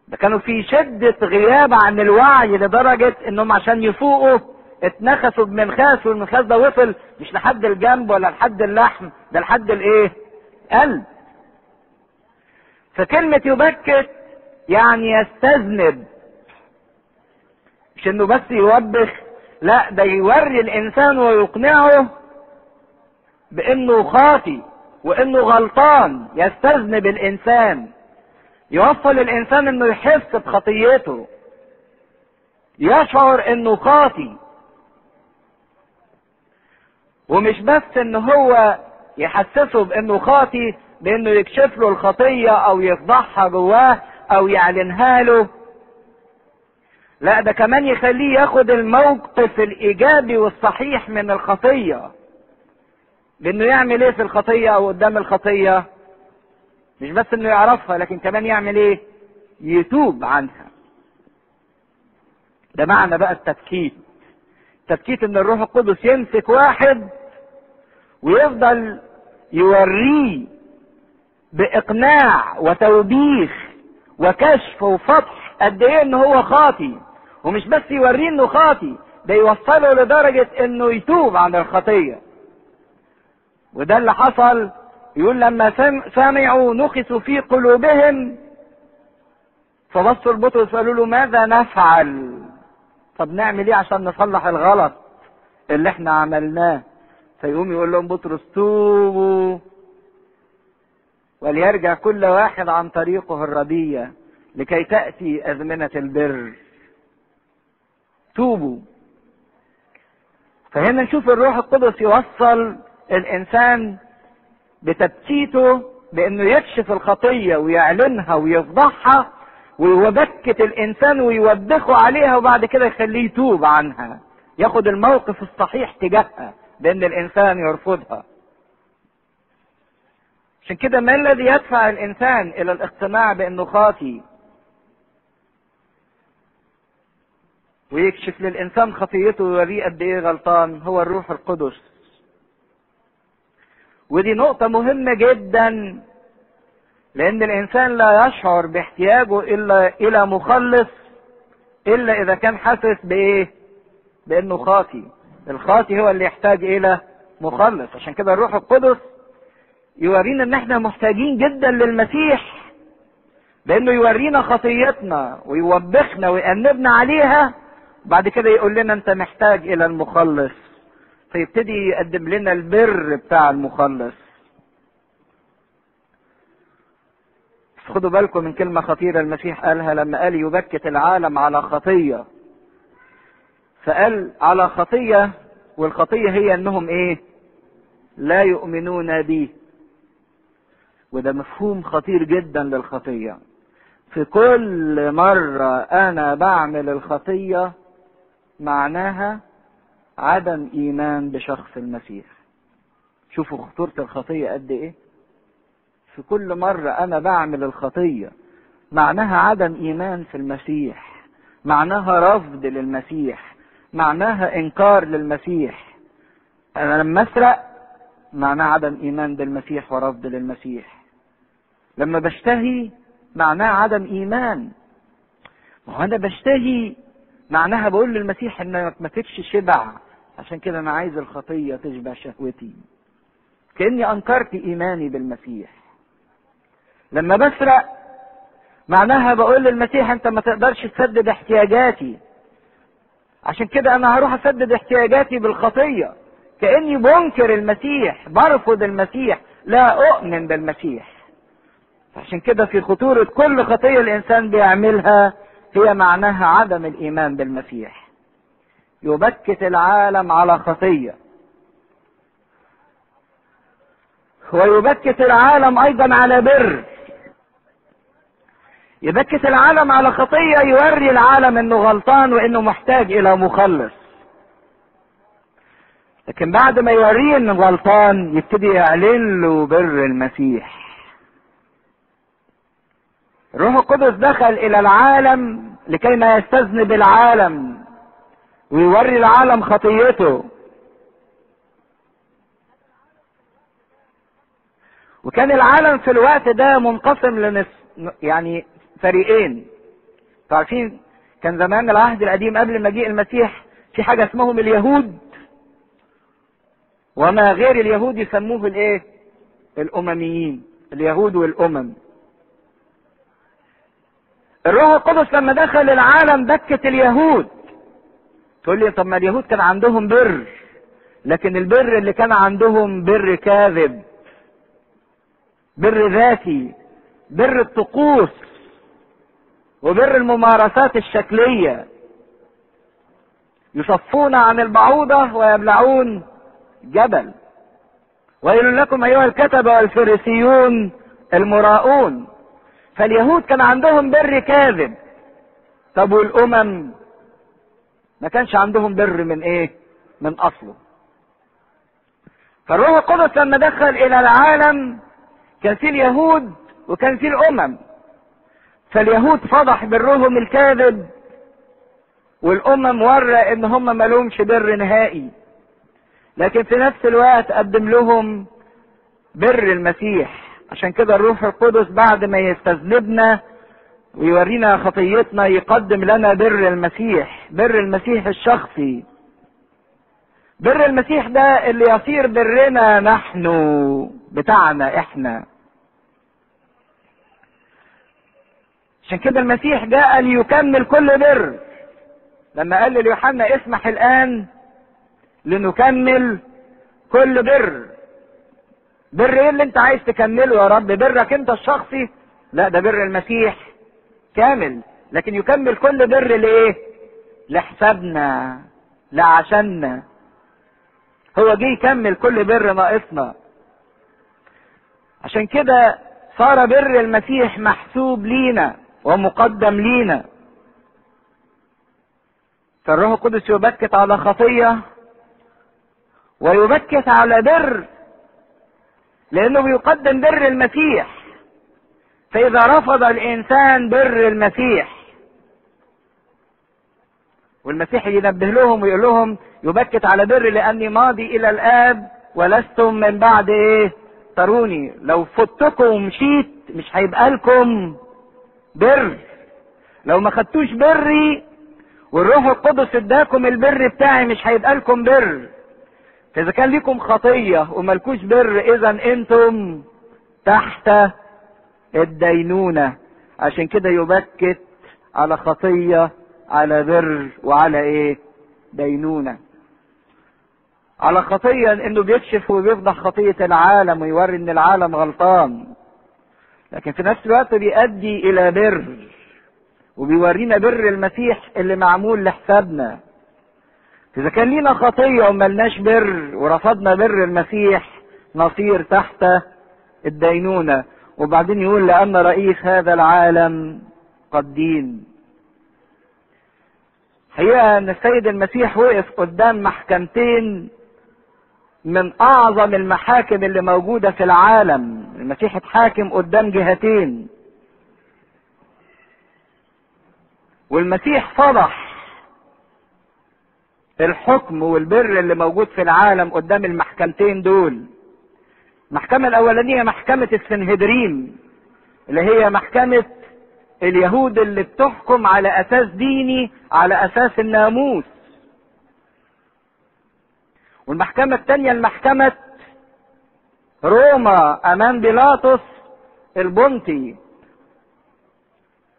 ده 0.09 0.17
كانوا 0.17 0.39
في 0.39 0.63
شدة 0.63 1.17
غياب 1.23 1.75
عن 1.75 2.01
الوعي 2.01 2.49
لدرجة 2.49 3.15
إنهم 3.29 3.53
عشان 3.53 3.83
يفوقوا 3.83 4.39
اتنخسوا 4.83 5.45
بمنخاس 5.45 6.07
والمنخاس 6.07 6.45
ده 6.47 6.59
وصل 6.59 6.95
مش 7.21 7.33
لحد 7.35 7.65
الجنب 7.65 8.11
ولا 8.11 8.29
لحد 8.29 8.63
اللحم 8.63 9.09
ده 9.33 9.41
لحد 9.41 9.71
الإيه؟ 9.71 10.13
قلب 10.73 11.05
فكلمة 12.95 13.41
يبكت 13.45 14.11
يعني 14.69 15.11
يستذنب. 15.13 16.05
مش 17.97 18.09
إنه 18.09 18.27
بس 18.27 18.41
يوبخ 18.51 19.09
لا 19.63 19.91
ده 19.91 20.03
يوري 20.03 20.61
الإنسان 20.61 21.19
ويقنعه 21.19 22.09
بإنه 23.53 24.03
خاطي. 24.03 24.63
وإنه 25.09 25.39
غلطان 25.39 26.29
يستذنب 26.35 27.07
الإنسان. 27.07 27.89
يوصل 28.71 29.11
الإنسان 29.19 29.69
إنه 29.69 29.87
يحس 29.87 30.37
بخطيته. 30.37 31.27
يشعر 32.79 33.53
إنه 33.53 33.77
خاطي 33.77 34.37
ومش 37.29 37.61
بس 37.61 37.83
إن 37.97 38.17
هو 38.17 38.79
يحسسه 39.19 39.85
بإنه 39.85 40.19
خاطي 40.19 40.75
بإنه 41.01 41.31
يكشف 41.31 41.79
له 41.79 41.89
الخطية 41.89 42.51
أو 42.51 42.81
يفضحها 42.81 43.49
جواه 43.49 44.01
أو 44.31 44.49
يعلنها 44.49 45.23
له. 45.23 45.47
لا 47.21 47.41
ده 47.41 47.53
كمان 47.53 47.85
يخليه 47.85 48.41
ياخد 48.41 48.71
الموقف 48.71 49.61
الإيجابي 49.61 50.37
والصحيح 50.37 51.09
من 51.09 51.31
الخطية. 51.31 52.11
بأنه 53.41 53.65
يعمل 53.65 54.03
إيه 54.03 54.11
في 54.11 54.23
الخطية 54.23 54.69
أو 54.71 54.89
قدام 54.89 55.17
الخطية؟ 55.17 55.85
مش 57.01 57.11
بس 57.11 57.27
إنه 57.35 57.49
يعرفها 57.49 57.99
لكن 57.99 58.19
كمان 58.19 58.47
يعمل 58.47 58.77
إيه؟ 58.77 59.01
يتوب 59.61 60.25
عنها. 60.25 60.67
ده 62.75 62.87
معنى 62.87 63.19
بقى 63.19 63.33
التبكيت 63.33 63.95
تبكيت 64.89 65.23
إن 65.23 65.37
الروح 65.37 65.61
القدس 65.61 66.05
يمسك 66.05 66.49
واحد 66.49 67.09
ويفضل 68.23 69.01
يوريه 69.53 70.47
بإقناع 71.53 72.59
وتوبيخ 72.59 73.51
وكشف 74.19 74.83
وفتح 74.83 75.57
قد 75.63 75.83
إيه 75.83 76.03
ان 76.03 76.15
هو 76.15 76.43
خاطي. 76.43 76.99
ومش 77.45 77.67
بس 77.69 77.83
يوريه 77.91 78.29
إنه 78.29 78.47
خاطي 78.47 78.97
ده 79.25 79.35
يوصله 79.35 79.93
لدرجة 79.93 80.49
إنه 80.65 80.93
يتوب 80.93 81.37
عن 81.37 81.55
الخطية. 81.55 82.21
وده 83.75 83.97
اللي 83.97 84.15
حصل. 84.15 84.71
يقول 85.17 85.41
لما 85.41 85.73
سمعوا 86.15 86.75
نخسوا 86.75 87.19
في 87.19 87.41
قلوبهم 87.41 88.37
فبصوا 89.91 90.33
لبطرس 90.33 90.75
وقالوا 90.75 90.95
له 90.95 91.05
ماذا 91.05 91.47
نفعل؟ 91.47 92.39
طب 93.19 93.33
نعمل 93.33 93.67
إيه 93.67 93.75
عشان 93.75 94.05
نصلح 94.05 94.47
الغلط 94.47 94.93
اللي 95.71 95.89
إحنا 95.89 96.11
عملناه؟ 96.11 96.83
فيقوم 97.41 97.73
يقول 97.73 97.93
لهم 97.93 98.09
بطرس 98.09 98.41
توبوا. 98.55 99.59
وليرجع 101.41 101.95
كل 101.95 102.25
واحد 102.25 102.69
عن 102.69 102.89
طريقه 102.89 103.45
الردية 103.45 104.13
لكي 104.55 104.85
تأتي 104.85 105.53
أزمنة 105.53 105.91
البر. 105.97 106.53
توبوا. 108.35 108.79
فهنا 110.71 111.03
نشوف 111.03 111.29
الروح 111.31 111.57
القدس 111.57 112.01
يوصل 112.01 112.77
الإنسان 113.11 113.97
بتبكيته 114.83 115.83
بأنه 116.13 116.43
يكشف 116.45 116.93
الخطية 116.93 117.57
ويعلنها 117.57 118.35
ويفضحها 118.35 119.33
ويبكت 119.79 120.61
الإنسان 120.61 121.21
ويوبخه 121.21 121.95
عليها 121.95 122.37
وبعد 122.37 122.65
كده 122.65 122.87
يخليه 122.87 123.25
يتوب 123.25 123.65
عنها. 123.65 124.21
ياخد 124.59 124.89
الموقف 124.89 125.43
الصحيح 125.43 125.93
تجاهها 126.01 126.55
بأن 126.81 127.05
الإنسان 127.05 127.59
يرفضها. 127.59 128.25
عشان 130.63 130.77
كده 130.77 131.01
ما 131.01 131.15
الذي 131.15 131.47
يدفع 131.47 131.89
الإنسان 131.91 132.49
إلى 132.49 132.73
الاقتناع 132.73 133.33
بأنه 133.33 133.65
خاطي؟ 133.65 134.23
ويكشف 137.93 138.41
للإنسان 138.41 138.95
خطيته 138.95 139.45
ويوريه 139.45 139.85
قد 139.85 140.03
إيه 140.03 140.21
غلطان؟ 140.21 140.83
هو 140.83 141.03
الروح 141.03 141.31
القدس. 141.31 141.88
ودي 144.11 144.35
نقطة 144.35 144.69
مهمة 144.69 145.15
جدا 145.15 145.99
لأن 147.15 147.43
الإنسان 147.43 147.97
لا 147.97 148.27
يشعر 148.27 148.67
باحتياجه 148.67 149.41
إلا 149.41 149.93
إلى 150.01 150.27
مخلص 150.27 150.89
إلا 151.87 152.23
إذا 152.23 152.35
كان 152.35 152.59
حاسس 152.59 152.97
بإيه؟ 153.05 153.51
بإنه 154.27 154.57
خاطي. 154.57 155.05
الخاطي 155.51 156.01
هو 156.01 156.11
اللي 156.11 156.25
يحتاج 156.25 156.65
إلى 156.65 157.01
مخلص. 157.41 157.89
عشان 157.95 158.13
كده 158.15 158.33
الروح 158.35 158.55
القدس 158.55 158.97
يورينا 159.99 160.45
إن 160.45 160.55
إحنا 160.55 160.79
محتاجين 160.79 161.37
جدا 161.39 161.71
للمسيح 161.71 162.71
بإنه 163.67 163.93
يورينا 163.93 164.43
خطيتنا 164.43 165.39
ويوبخنا 165.47 166.29
ويأنبنا 166.29 166.91
عليها 166.91 167.55
بعد 168.05 168.29
كده 168.29 168.51
يقول 168.51 168.75
لنا 168.75 168.93
أنت 168.93 169.11
محتاج 169.11 169.69
إلى 169.69 169.87
المخلص. 169.87 170.53
فيبتدي 171.33 171.89
يقدم 171.89 172.29
لنا 172.29 172.53
البر 172.53 173.15
بتاع 173.17 173.51
المخلص. 173.51 174.15
خدوا 177.87 178.11
بالكم 178.11 178.45
من 178.45 178.53
كلمة 178.53 178.81
خطيرة 178.81 179.21
المسيح 179.21 179.65
قالها 179.65 179.95
لما 179.95 180.21
قال 180.21 180.35
يبكت 180.35 180.87
العالم 180.87 181.39
على 181.39 181.63
خطية. 181.63 182.25
فقال 183.85 184.33
على 184.41 184.69
خطية 184.69 185.31
والخطية 185.77 186.31
هي 186.31 186.55
إنهم 186.55 186.89
إيه؟ 186.89 187.19
لا 188.17 188.43
يؤمنون 188.43 189.23
بي. 189.23 189.55
وده 191.13 191.33
مفهوم 191.33 191.83
خطير 191.83 192.23
جدا 192.25 192.63
للخطية. 192.63 193.39
في 194.11 194.25
كل 194.25 195.13
مرة 195.13 195.79
أنا 195.81 196.35
بعمل 196.35 196.89
الخطية 196.89 197.73
معناها 198.61 199.41
عدم 200.19 200.69
إيمان 200.75 201.31
بشخص 201.31 201.77
المسيح. 201.77 202.25
شوفوا 203.31 203.67
خطورة 203.67 203.93
الخطية 203.99 204.51
قد 204.51 204.71
إيه؟ 204.71 204.95
في 206.15 206.23
كل 206.23 206.55
مرة 206.55 206.91
أنا 206.91 207.19
بعمل 207.19 207.65
الخطية 207.65 208.31
معناها 208.93 209.37
عدم 209.37 209.75
إيمان 209.75 210.25
في 210.25 210.37
المسيح 210.37 211.25
معناها 211.65 212.37
رفض 212.37 212.67
للمسيح 212.67 213.55
معناها 213.93 214.57
إنكار 214.57 215.05
للمسيح. 215.05 215.95
أنا 216.77 217.03
لما 217.03 217.23
أسرق 217.23 217.65
معناها 218.33 218.67
عدم 218.67 218.99
إيمان 219.03 219.37
بالمسيح 219.37 219.93
ورفض 219.93 220.27
للمسيح. 220.27 221.03
لما 221.99 222.19
بشتهي 222.19 222.91
معناها 223.37 223.69
عدم 223.69 224.05
إيمان. 224.05 224.71
ما 225.87 225.97
هو 225.97 226.03
أنا 226.05 226.17
بشتهي 226.17 226.97
معناها 227.51 227.89
بقول 227.89 228.15
للمسيح 228.15 228.61
إنك 228.61 228.95
ما 229.01 229.09
فيكش 229.09 229.41
شبع. 229.53 229.93
عشان 230.39 230.59
كده 230.59 230.79
أنا 230.79 230.91
عايز 230.91 231.19
الخطية 231.19 231.77
تشبع 231.77 232.15
شهوتي 232.15 232.73
كأني 233.77 234.13
أنكرت 234.13 234.55
إيماني 234.55 235.09
بالمسيح. 235.09 235.71
لما 237.13 237.37
بسرق 237.37 237.85
معناها 238.89 239.35
بقول 239.35 239.65
للمسيح 239.65 240.11
أنت 240.11 240.27
ما 240.27 240.41
تقدرش 240.41 240.87
تسدد 240.87 241.29
احتياجاتي. 241.29 242.19
عشان 243.45 243.67
كده 243.67 243.95
أنا 243.95 244.19
هروح 244.19 244.33
أسدد 244.47 244.73
احتياجاتي 244.73 245.39
بالخطية. 245.39 246.15
كأني 246.61 246.97
بنكر 246.97 247.55
المسيح 247.55 248.29
برفض 248.29 248.83
المسيح 248.83 249.41
لا 249.65 250.09
أؤمن 250.17 250.47
بالمسيح. 250.47 251.09
عشان 252.17 252.41
كده 252.41 252.67
في 252.67 252.81
خطورة 252.81 253.25
كل 253.25 253.65
خطية 253.65 254.01
الإنسان 254.01 254.51
بيعملها 254.51 255.33
هي 255.77 255.95
معناها 255.95 256.47
عدم 256.47 256.85
الإيمان 256.85 257.37
بالمسيح. 257.37 258.08
يبكت 259.03 259.63
العالم 259.63 260.33
على 260.33 260.59
خطية. 260.59 261.15
ويبكت 264.53 265.21
العالم 265.21 265.79
أيضا 265.79 266.15
على 266.15 266.41
بر. 266.41 266.85
يبكت 269.03 269.45
العالم 269.45 269.93
على 269.93 270.13
خطية 270.13 270.59
يوري 270.65 271.11
العالم 271.11 271.59
إنه 271.59 271.77
غلطان 271.77 272.33
وإنه 272.33 272.61
محتاج 272.61 273.13
إلى 273.13 273.37
مخلص. 273.37 273.93
لكن 276.29 276.51
بعد 276.51 276.79
ما 276.79 276.91
يوريه 276.93 277.37
إنه 277.37 277.53
غلطان 277.53 278.37
يبتدي 278.37 278.67
يعلن 278.67 279.41
له 279.41 279.67
بر 279.67 280.05
المسيح. 280.05 280.89
الروح 283.55 283.75
القدس 283.75 284.15
دخل 284.15 284.53
إلى 284.53 284.79
العالم 284.81 285.69
لكي 285.89 286.17
ما 286.17 286.37
يستذنب 286.37 286.93
العالم 286.93 287.85
ويوري 288.71 289.17
العالم 289.17 289.63
خطيته. 289.63 290.45
وكان 295.25 295.53
العالم 295.53 295.99
في 295.99 296.11
الوقت 296.11 296.49
ده 296.49 296.79
منقسم 296.79 297.39
لنص 297.39 297.67
يعني 298.23 298.67
فريقين. 299.01 299.67
عارفين 300.51 301.01
كان 301.43 301.59
زمان 301.59 301.91
العهد 301.91 302.23
القديم 302.23 302.59
قبل 302.59 302.83
مجيء 302.83 303.07
المسيح 303.07 303.65
في 303.95 304.03
حاجة 304.03 304.25
اسمهم 304.25 304.59
اليهود. 304.59 305.19
وما 307.17 307.53
غير 307.53 307.71
اليهود 307.71 308.19
يسموه 308.19 308.67
الايه؟ 308.67 309.03
الأمميين. 309.79 310.65
اليهود 310.93 311.37
والأمم. 311.37 311.93
الروح 314.67 314.91
القدس 314.91 315.35
لما 315.35 315.53
دخل 315.53 315.91
العالم 315.91 316.45
بكت 316.47 316.87
اليهود. 316.87 317.49
تقول 318.63 318.79
لي 318.79 318.91
طب 318.91 319.07
ما 319.07 319.17
اليهود 319.17 319.45
كان 319.45 319.61
عندهم 319.61 320.09
بر 320.09 320.45
لكن 321.25 321.57
البر 321.57 321.99
اللي 321.99 322.13
كان 322.13 322.33
عندهم 322.33 323.05
بر 323.05 323.35
كاذب 323.35 324.03
بر 325.77 326.09
ذاتي 326.09 326.75
بر 327.31 327.61
الطقوس 327.61 328.31
وبر 329.83 330.17
الممارسات 330.17 330.97
الشكلية. 330.97 331.87
يصفون 333.75 334.35
عن 334.35 334.61
البعوضة 334.61 335.37
ويبلعون 335.37 336.23
جبل. 336.85 337.33
ويل 338.43 338.77
لكم 338.77 339.05
أيها 339.05 339.25
الكتبة 339.25 339.77
والفريسيون 339.77 340.91
المراؤون 341.35 342.27
فاليهود 342.97 343.43
كان 343.43 343.61
عندهم 343.61 344.11
بر 344.11 344.39
كاذب. 344.39 344.95
طب 345.95 346.13
والأمم؟ 346.13 346.91
ما 348.21 348.29
كانش 348.29 348.55
عندهم 348.57 348.95
بر 348.95 349.25
من 349.25 349.43
إيه؟ 349.43 349.71
من 350.21 350.35
أصله. 350.35 350.75
فالروح 352.67 352.89
القدس 352.89 353.37
لما 353.37 353.57
دخل 353.57 353.89
إلى 353.89 354.21
العالم 354.21 354.99
كان 355.63 355.75
في 355.75 355.89
اليهود 355.89 356.53
وكان 356.89 357.19
في 357.19 357.29
الأمم. 357.29 357.79
فاليهود 358.91 359.39
فضح 359.39 359.85
برهم 359.85 360.39
الكاذب 360.39 361.07
والأمم 362.43 363.03
ورى 363.03 363.53
إن 363.53 363.65
هم 363.65 363.97
مالهمش 363.97 364.41
بر 364.43 364.77
نهائي. 364.77 365.31
لكن 366.37 366.63
في 366.63 366.77
نفس 366.77 367.05
الوقت 367.05 367.53
قدم 367.53 367.89
لهم 367.89 368.47
بر 369.35 369.63
المسيح. 369.63 370.49
عشان 370.73 370.93
كده 370.93 371.15
الروح 371.15 371.45
القدس 371.45 371.89
بعد 371.91 372.25
ما 372.25 372.39
يستذنبنا 372.39 373.41
ويورينا 374.15 374.77
خطيتنا 374.77 375.47
يقدم 375.47 376.05
لنا 376.05 376.35
بر 376.35 376.69
المسيح 376.69 377.49
بر 377.51 377.79
المسيح 377.79 378.27
الشخصي. 378.27 379.05
بر 380.61 380.87
المسيح 380.87 381.27
ده 381.29 381.71
اللي 381.71 381.85
يصير 381.91 382.27
برنا 382.27 383.01
نحن 383.01 383.45
بتاعنا 384.33 384.99
إحنا. 384.99 385.45
عشان 389.05 389.19
كده 389.19 389.41
المسيح 389.41 389.85
جاء 389.85 390.21
ليكمل 390.21 390.85
كل 390.85 391.19
بر. 391.19 391.59
لما 392.55 392.83
قال 392.83 392.93
ليوحنا 393.05 393.57
اسمح 393.57 393.87
الآن 393.87 394.47
لنكمل 395.45 396.39
كل 397.13 397.43
بر. 397.43 397.87
بر 399.13 399.41
إيه 399.41 399.51
اللي 399.51 399.63
انت 399.63 399.79
عايز 399.79 400.01
تكمله 400.07 400.57
يا 400.63 400.67
رب؟ 400.69 400.87
برك 400.87 401.33
انت 401.33 401.51
الشخصي؟ 401.51 402.09
لا 402.53 402.69
ده 402.69 402.81
بر 402.81 403.03
المسيح. 403.03 403.57
كامل. 404.35 404.83
لكن 405.13 405.35
يكمل 405.35 405.77
كل 405.77 406.07
بر 406.07 406.37
لإيه؟ 406.37 406.75
لحسابنا 407.49 408.61
لعشاننا. 409.13 410.03
هو 411.39 411.55
جه 411.55 411.67
يكمل 411.67 412.15
كل 412.15 412.45
بر 412.45 412.73
ناقصنا. 412.73 413.35
عشان 415.25 415.47
كده 415.47 415.99
صار 416.39 416.67
بر 416.67 417.01
المسيح 417.01 417.59
محسوب 417.59 418.27
لينا 418.27 418.77
ومقدم 419.05 419.75
لينا. 419.81 420.25
فالروح 422.85 423.11
القدس 423.11 423.51
يبكت 423.51 423.95
على 423.95 424.17
خطيه 424.17 424.79
ويبكت 426.41 427.09
على 427.09 427.43
بر 427.43 427.85
لأنه 429.31 429.61
بيقدم 429.61 430.21
بر 430.21 430.47
المسيح. 430.47 431.18
فإذا 432.31 432.61
رفض 432.67 433.03
الإنسان 433.05 433.89
بر 433.89 434.29
المسيح 434.29 434.99
والمسيح 437.65 438.07
ينبه 438.07 438.47
لهم 438.47 438.83
ويقول 438.83 439.03
لهم 439.03 439.39
يبكت 439.65 440.05
على 440.07 440.27
بر 440.27 440.43
لأني 440.51 440.89
ماضي 440.89 441.37
إلى 441.37 441.51
الآب 441.51 442.09
ولستم 442.35 442.95
من 442.95 443.19
بعد 443.19 443.51
إيه؟ 443.51 443.93
تروني. 444.37 444.93
لو 445.03 445.25
فتكم 445.25 445.85
ومشيت 445.85 446.49
مش 446.75 446.85
هيبقى 446.97 447.31
لكم 447.31 447.97
بر. 448.75 449.17
لو 450.05 450.21
ما 450.21 450.31
خدتوش 450.31 450.73
بري 450.73 451.43
والروح 452.13 452.47
القدس 452.47 452.95
اداكم 452.97 453.47
البر 453.47 453.89
بتاعي 453.89 454.27
مش 454.27 454.47
هيبقى 454.47 454.75
لكم 454.75 455.03
بر. 455.05 455.49
فاذا 456.35 456.51
كان 456.51 456.71
لكم 456.71 456.99
خطية 456.99 457.69
وملكوش 457.73 458.19
بر 458.25 458.61
اذا 458.75 458.91
أنتم 458.91 459.83
تحت 460.45 460.91
الدينونة. 461.95 462.97
عشان 463.39 463.67
كده 463.67 463.91
يبكت 463.91 464.59
على 465.15 465.37
خطية 465.37 466.11
على 466.49 466.83
بر 466.83 467.29
وعلى 467.45 467.81
إيه؟ 467.81 468.19
دينونة. 468.73 469.39
على 471.01 471.23
خطية 471.23 471.73
إنه 471.73 472.03
بيكشف 472.03 472.51
وبيفضح 472.51 472.93
خطية 472.93 473.37
العالم 473.41 474.03
ويوري 474.03 474.37
إن 474.37 474.49
العالم 474.49 474.97
غلطان. 474.97 475.67
لكن 476.73 476.93
في 476.93 477.03
نفس 477.03 477.27
الوقت 477.27 477.55
بيؤدي 477.55 478.31
إلى 478.31 478.51
بر 478.51 478.85
وبيورينا 479.97 480.59
بر 480.59 480.89
المسيح 480.89 481.51
اللي 481.57 481.77
معمول 481.77 482.25
لحسابنا. 482.25 482.99
إذا 484.17 484.29
كان 484.29 484.51
لينا 484.51 484.75
خطية 484.75 485.29
وملناش 485.29 485.79
بر 485.79 486.31
ورفضنا 486.35 486.95
بر 486.95 487.25
المسيح 487.25 487.91
نصير 488.35 488.83
تحت 488.83 489.25
الدينونة. 490.07 490.85
وبعدين 491.19 491.63
يقول 491.63 491.87
لأن 491.87 492.17
رئيس 492.17 492.57
هذا 492.63 492.95
العالم 492.95 493.83
قد 494.33 494.55
دين 494.55 495.05
حقيقة 497.31 497.79
إن 497.79 497.89
السيد 497.91 498.27
المسيح 498.27 498.79
وقف 498.79 499.11
قدام 499.21 499.63
محكمتين 499.63 500.69
من 501.85 502.13
أعظم 502.21 502.75
المحاكم 502.75 503.45
اللي 503.45 503.61
موجودة 503.63 504.11
في 504.11 504.25
العالم. 504.25 505.05
المسيح 505.17 505.57
اتحاكم 505.57 506.13
قدام 506.13 506.51
جهتين. 506.51 507.29
والمسيح 510.71 511.35
فضح 511.35 511.89
الحكم 514.01 514.63
والبر 514.63 515.19
اللي 515.19 515.35
موجود 515.35 515.69
في 515.69 515.83
العالم 515.83 516.31
قدام 516.31 516.65
المحكمتين 516.65 517.43
دول. 517.43 517.83
المحكمة 518.91 519.29
الأولانية 519.29 519.83
محكمة 519.83 520.29
السنهدرين 520.33 521.37
اللي 522.09 522.21
هي 522.21 522.51
محكمة 522.51 523.05
اليهود 523.83 524.39
اللي 524.39 524.63
بتحكم 524.63 525.27
على 525.27 525.61
أساس 525.61 525.89
ديني 525.89 526.51
على 526.73 526.95
أساس 527.05 527.39
الناموس 527.39 528.05
والمحكمة 530.87 531.37
الثانية 531.37 531.73
المحكمة 531.73 532.33
روما 533.85 534.61
أمام 534.73 535.01
بيلاطس 535.01 535.61
البنطي 536.37 537.17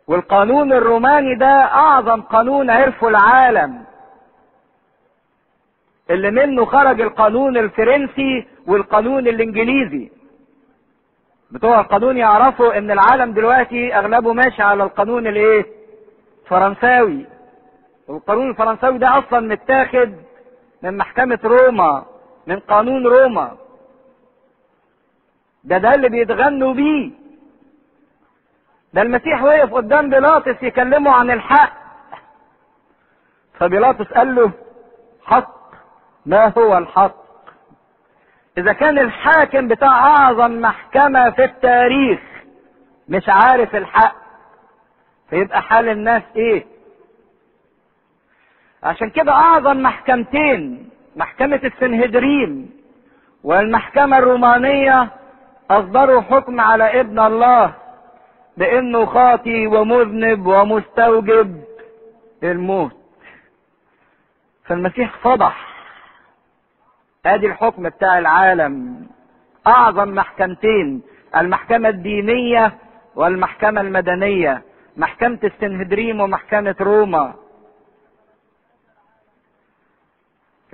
والقانون 0.07 0.73
الروماني 0.73 1.35
ده 1.35 1.47
أعظم 1.63 2.21
قانون 2.21 2.69
عرفه 2.69 3.07
العالم. 3.07 3.83
اللي 6.09 6.31
منه 6.31 6.65
خرج 6.65 7.01
القانون 7.01 7.57
الفرنسي 7.57 8.47
والقانون 8.67 9.27
الانجليزي. 9.27 10.11
بتوع 11.51 11.79
القانون 11.79 12.17
يعرفوا 12.17 12.77
إن 12.77 12.91
العالم 12.91 13.33
دلوقتي 13.33 13.95
أغلبه 13.95 14.33
ماشي 14.33 14.61
على 14.61 14.83
القانون 14.83 15.27
الإيه؟ 15.27 15.65
فرنساوي. 16.47 17.25
والقانون 18.07 18.49
الفرنساوي 18.49 18.97
ده 18.97 19.17
أصلا 19.19 19.39
متاخد 19.39 20.13
من 20.83 20.97
محكمة 20.97 21.39
روما 21.43 22.05
من 22.47 22.59
قانون 22.59 23.07
روما. 23.07 23.57
ده 25.63 25.77
ده 25.77 25.95
اللي 25.95 26.09
بيتغنوا 26.09 26.73
بيه. 26.73 27.11
ده 28.93 29.01
المسيح 29.01 29.43
وقف 29.43 29.73
قدام 29.73 30.09
بيلاطس 30.09 30.63
يكلمه 30.63 31.11
عن 31.11 31.31
الحق. 31.31 31.73
فبيلاطس 33.53 34.05
قال 34.13 34.35
له 34.35 34.51
حق 35.25 35.58
ما 36.29 36.53
هو 36.57 36.77
الحق؟ 36.77 37.15
إذا 38.57 38.73
كان 38.73 38.99
الحاكم 38.99 39.67
بتاع 39.67 39.87
أعظم 40.07 40.51
محكمة 40.61 41.29
في 41.29 41.43
التاريخ 41.43 42.19
مش 43.09 43.23
عارف 43.29 43.75
الحق 43.75 44.15
فيبقى 45.29 45.61
حال 45.61 45.89
الناس 45.89 46.23
إيه؟ 46.35 46.65
عشان 48.83 49.09
كده 49.09 49.31
أعظم 49.31 49.77
محكمتين 49.77 50.89
محكمة 51.15 51.59
السنهدرين 51.63 52.71
والمحكمة 53.43 54.17
الرومانية 54.17 55.09
أصدروا 55.71 56.21
حكم 56.21 56.59
على 56.61 56.99
ابن 56.99 57.19
الله 57.19 57.73
بإنه 58.57 59.05
خاطي 59.05 59.67
ومذنب 59.67 60.45
ومستوجب 60.47 61.63
الموت 62.43 62.95
فالمسيح 64.65 65.17
فضح 65.23 65.68
ادي 67.25 67.47
الحكم 67.47 67.89
بتاع 67.89 68.17
العالم. 68.19 69.07
اعظم 69.67 70.09
محكمتين 70.09 71.01
المحكمة 71.35 71.89
الدينية 71.89 72.77
والمحكمة 73.15 73.81
المدنية 73.81 74.61
محكمة 74.97 75.39
السنهدريم 75.43 76.21
ومحكمة 76.21 76.75
روما. 76.81 77.33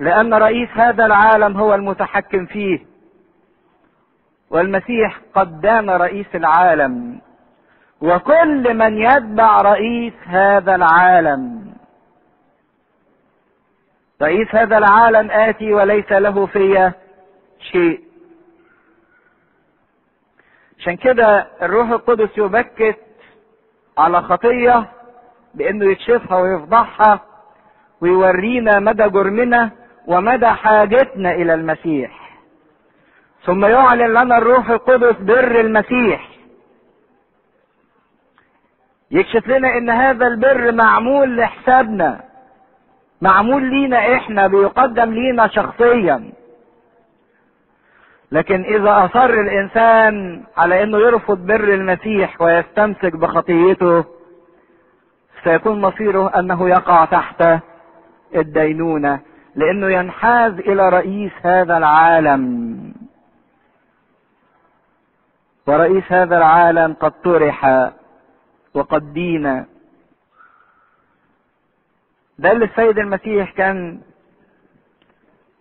لأن 0.00 0.34
رئيس 0.34 0.68
هذا 0.74 1.06
العالم 1.06 1.56
هو 1.56 1.74
المتحكم 1.74 2.46
فيه. 2.46 2.78
والمسيح 4.50 5.20
قد 5.34 5.60
دان 5.60 5.90
رئيس 5.90 6.26
العالم. 6.34 7.20
وكل 8.00 8.74
من 8.74 8.98
يتبع 8.98 9.60
رئيس 9.62 10.14
هذا 10.26 10.74
العالم. 10.74 11.65
رئيس 14.22 14.54
هذا 14.54 14.78
العالم 14.78 15.30
آتي 15.30 15.72
وليس 15.72 16.12
له 16.12 16.46
في 16.46 16.92
شيء. 17.60 18.00
عشان 20.78 20.96
كده 20.96 21.46
الروح 21.62 21.90
القدس 21.90 22.38
يبكت 22.38 22.98
على 23.98 24.22
خطية 24.22 24.88
بإنه 25.54 25.90
يكشفها 25.90 26.38
ويفضحها 26.38 27.20
ويورينا 28.00 28.78
مدى 28.78 29.08
جرمنا 29.08 29.70
ومدى 30.06 30.46
حاجتنا 30.46 31.32
إلى 31.32 31.54
المسيح. 31.54 32.30
ثم 33.44 33.64
يعلن 33.64 34.10
لنا 34.22 34.38
الروح 34.38 34.70
القدس 34.70 35.16
بر 35.16 35.60
المسيح. 35.60 36.28
يكشف 39.10 39.48
لنا 39.48 39.76
إن 39.78 39.90
هذا 39.90 40.26
البر 40.26 40.72
معمول 40.72 41.36
لحسابنا. 41.36 42.25
معمول 43.22 43.62
لينا 43.70 44.14
إحنا 44.14 44.46
بيقدم 44.46 45.12
لينا 45.12 45.48
شخصيا. 45.48 46.32
لكن 48.32 48.64
إذا 48.64 49.04
أصر 49.04 49.30
الإنسان 49.30 50.44
على 50.56 50.82
إنه 50.82 50.98
يرفض 50.98 51.46
بر 51.46 51.74
المسيح 51.74 52.40
ويستمسك 52.42 53.16
بخطيته 53.16 54.04
سيكون 55.44 55.80
مصيره 55.80 56.38
أنه 56.38 56.68
يقع 56.68 57.04
تحت 57.04 57.44
الدينونة 58.36 59.20
لأنه 59.54 59.88
ينحاز 59.88 60.52
إلى 60.52 60.88
رئيس 60.88 61.32
هذا 61.42 61.76
العالم. 61.76 62.76
ورئيس 65.66 66.04
هذا 66.12 66.36
العالم 66.36 66.92
قد 67.00 67.12
طرح 67.24 67.90
وقد 68.74 69.12
دين. 69.12 69.66
ده 72.38 72.52
اللي 72.52 72.64
السيد 72.64 72.98
المسيح 72.98 73.50
كان 73.50 74.00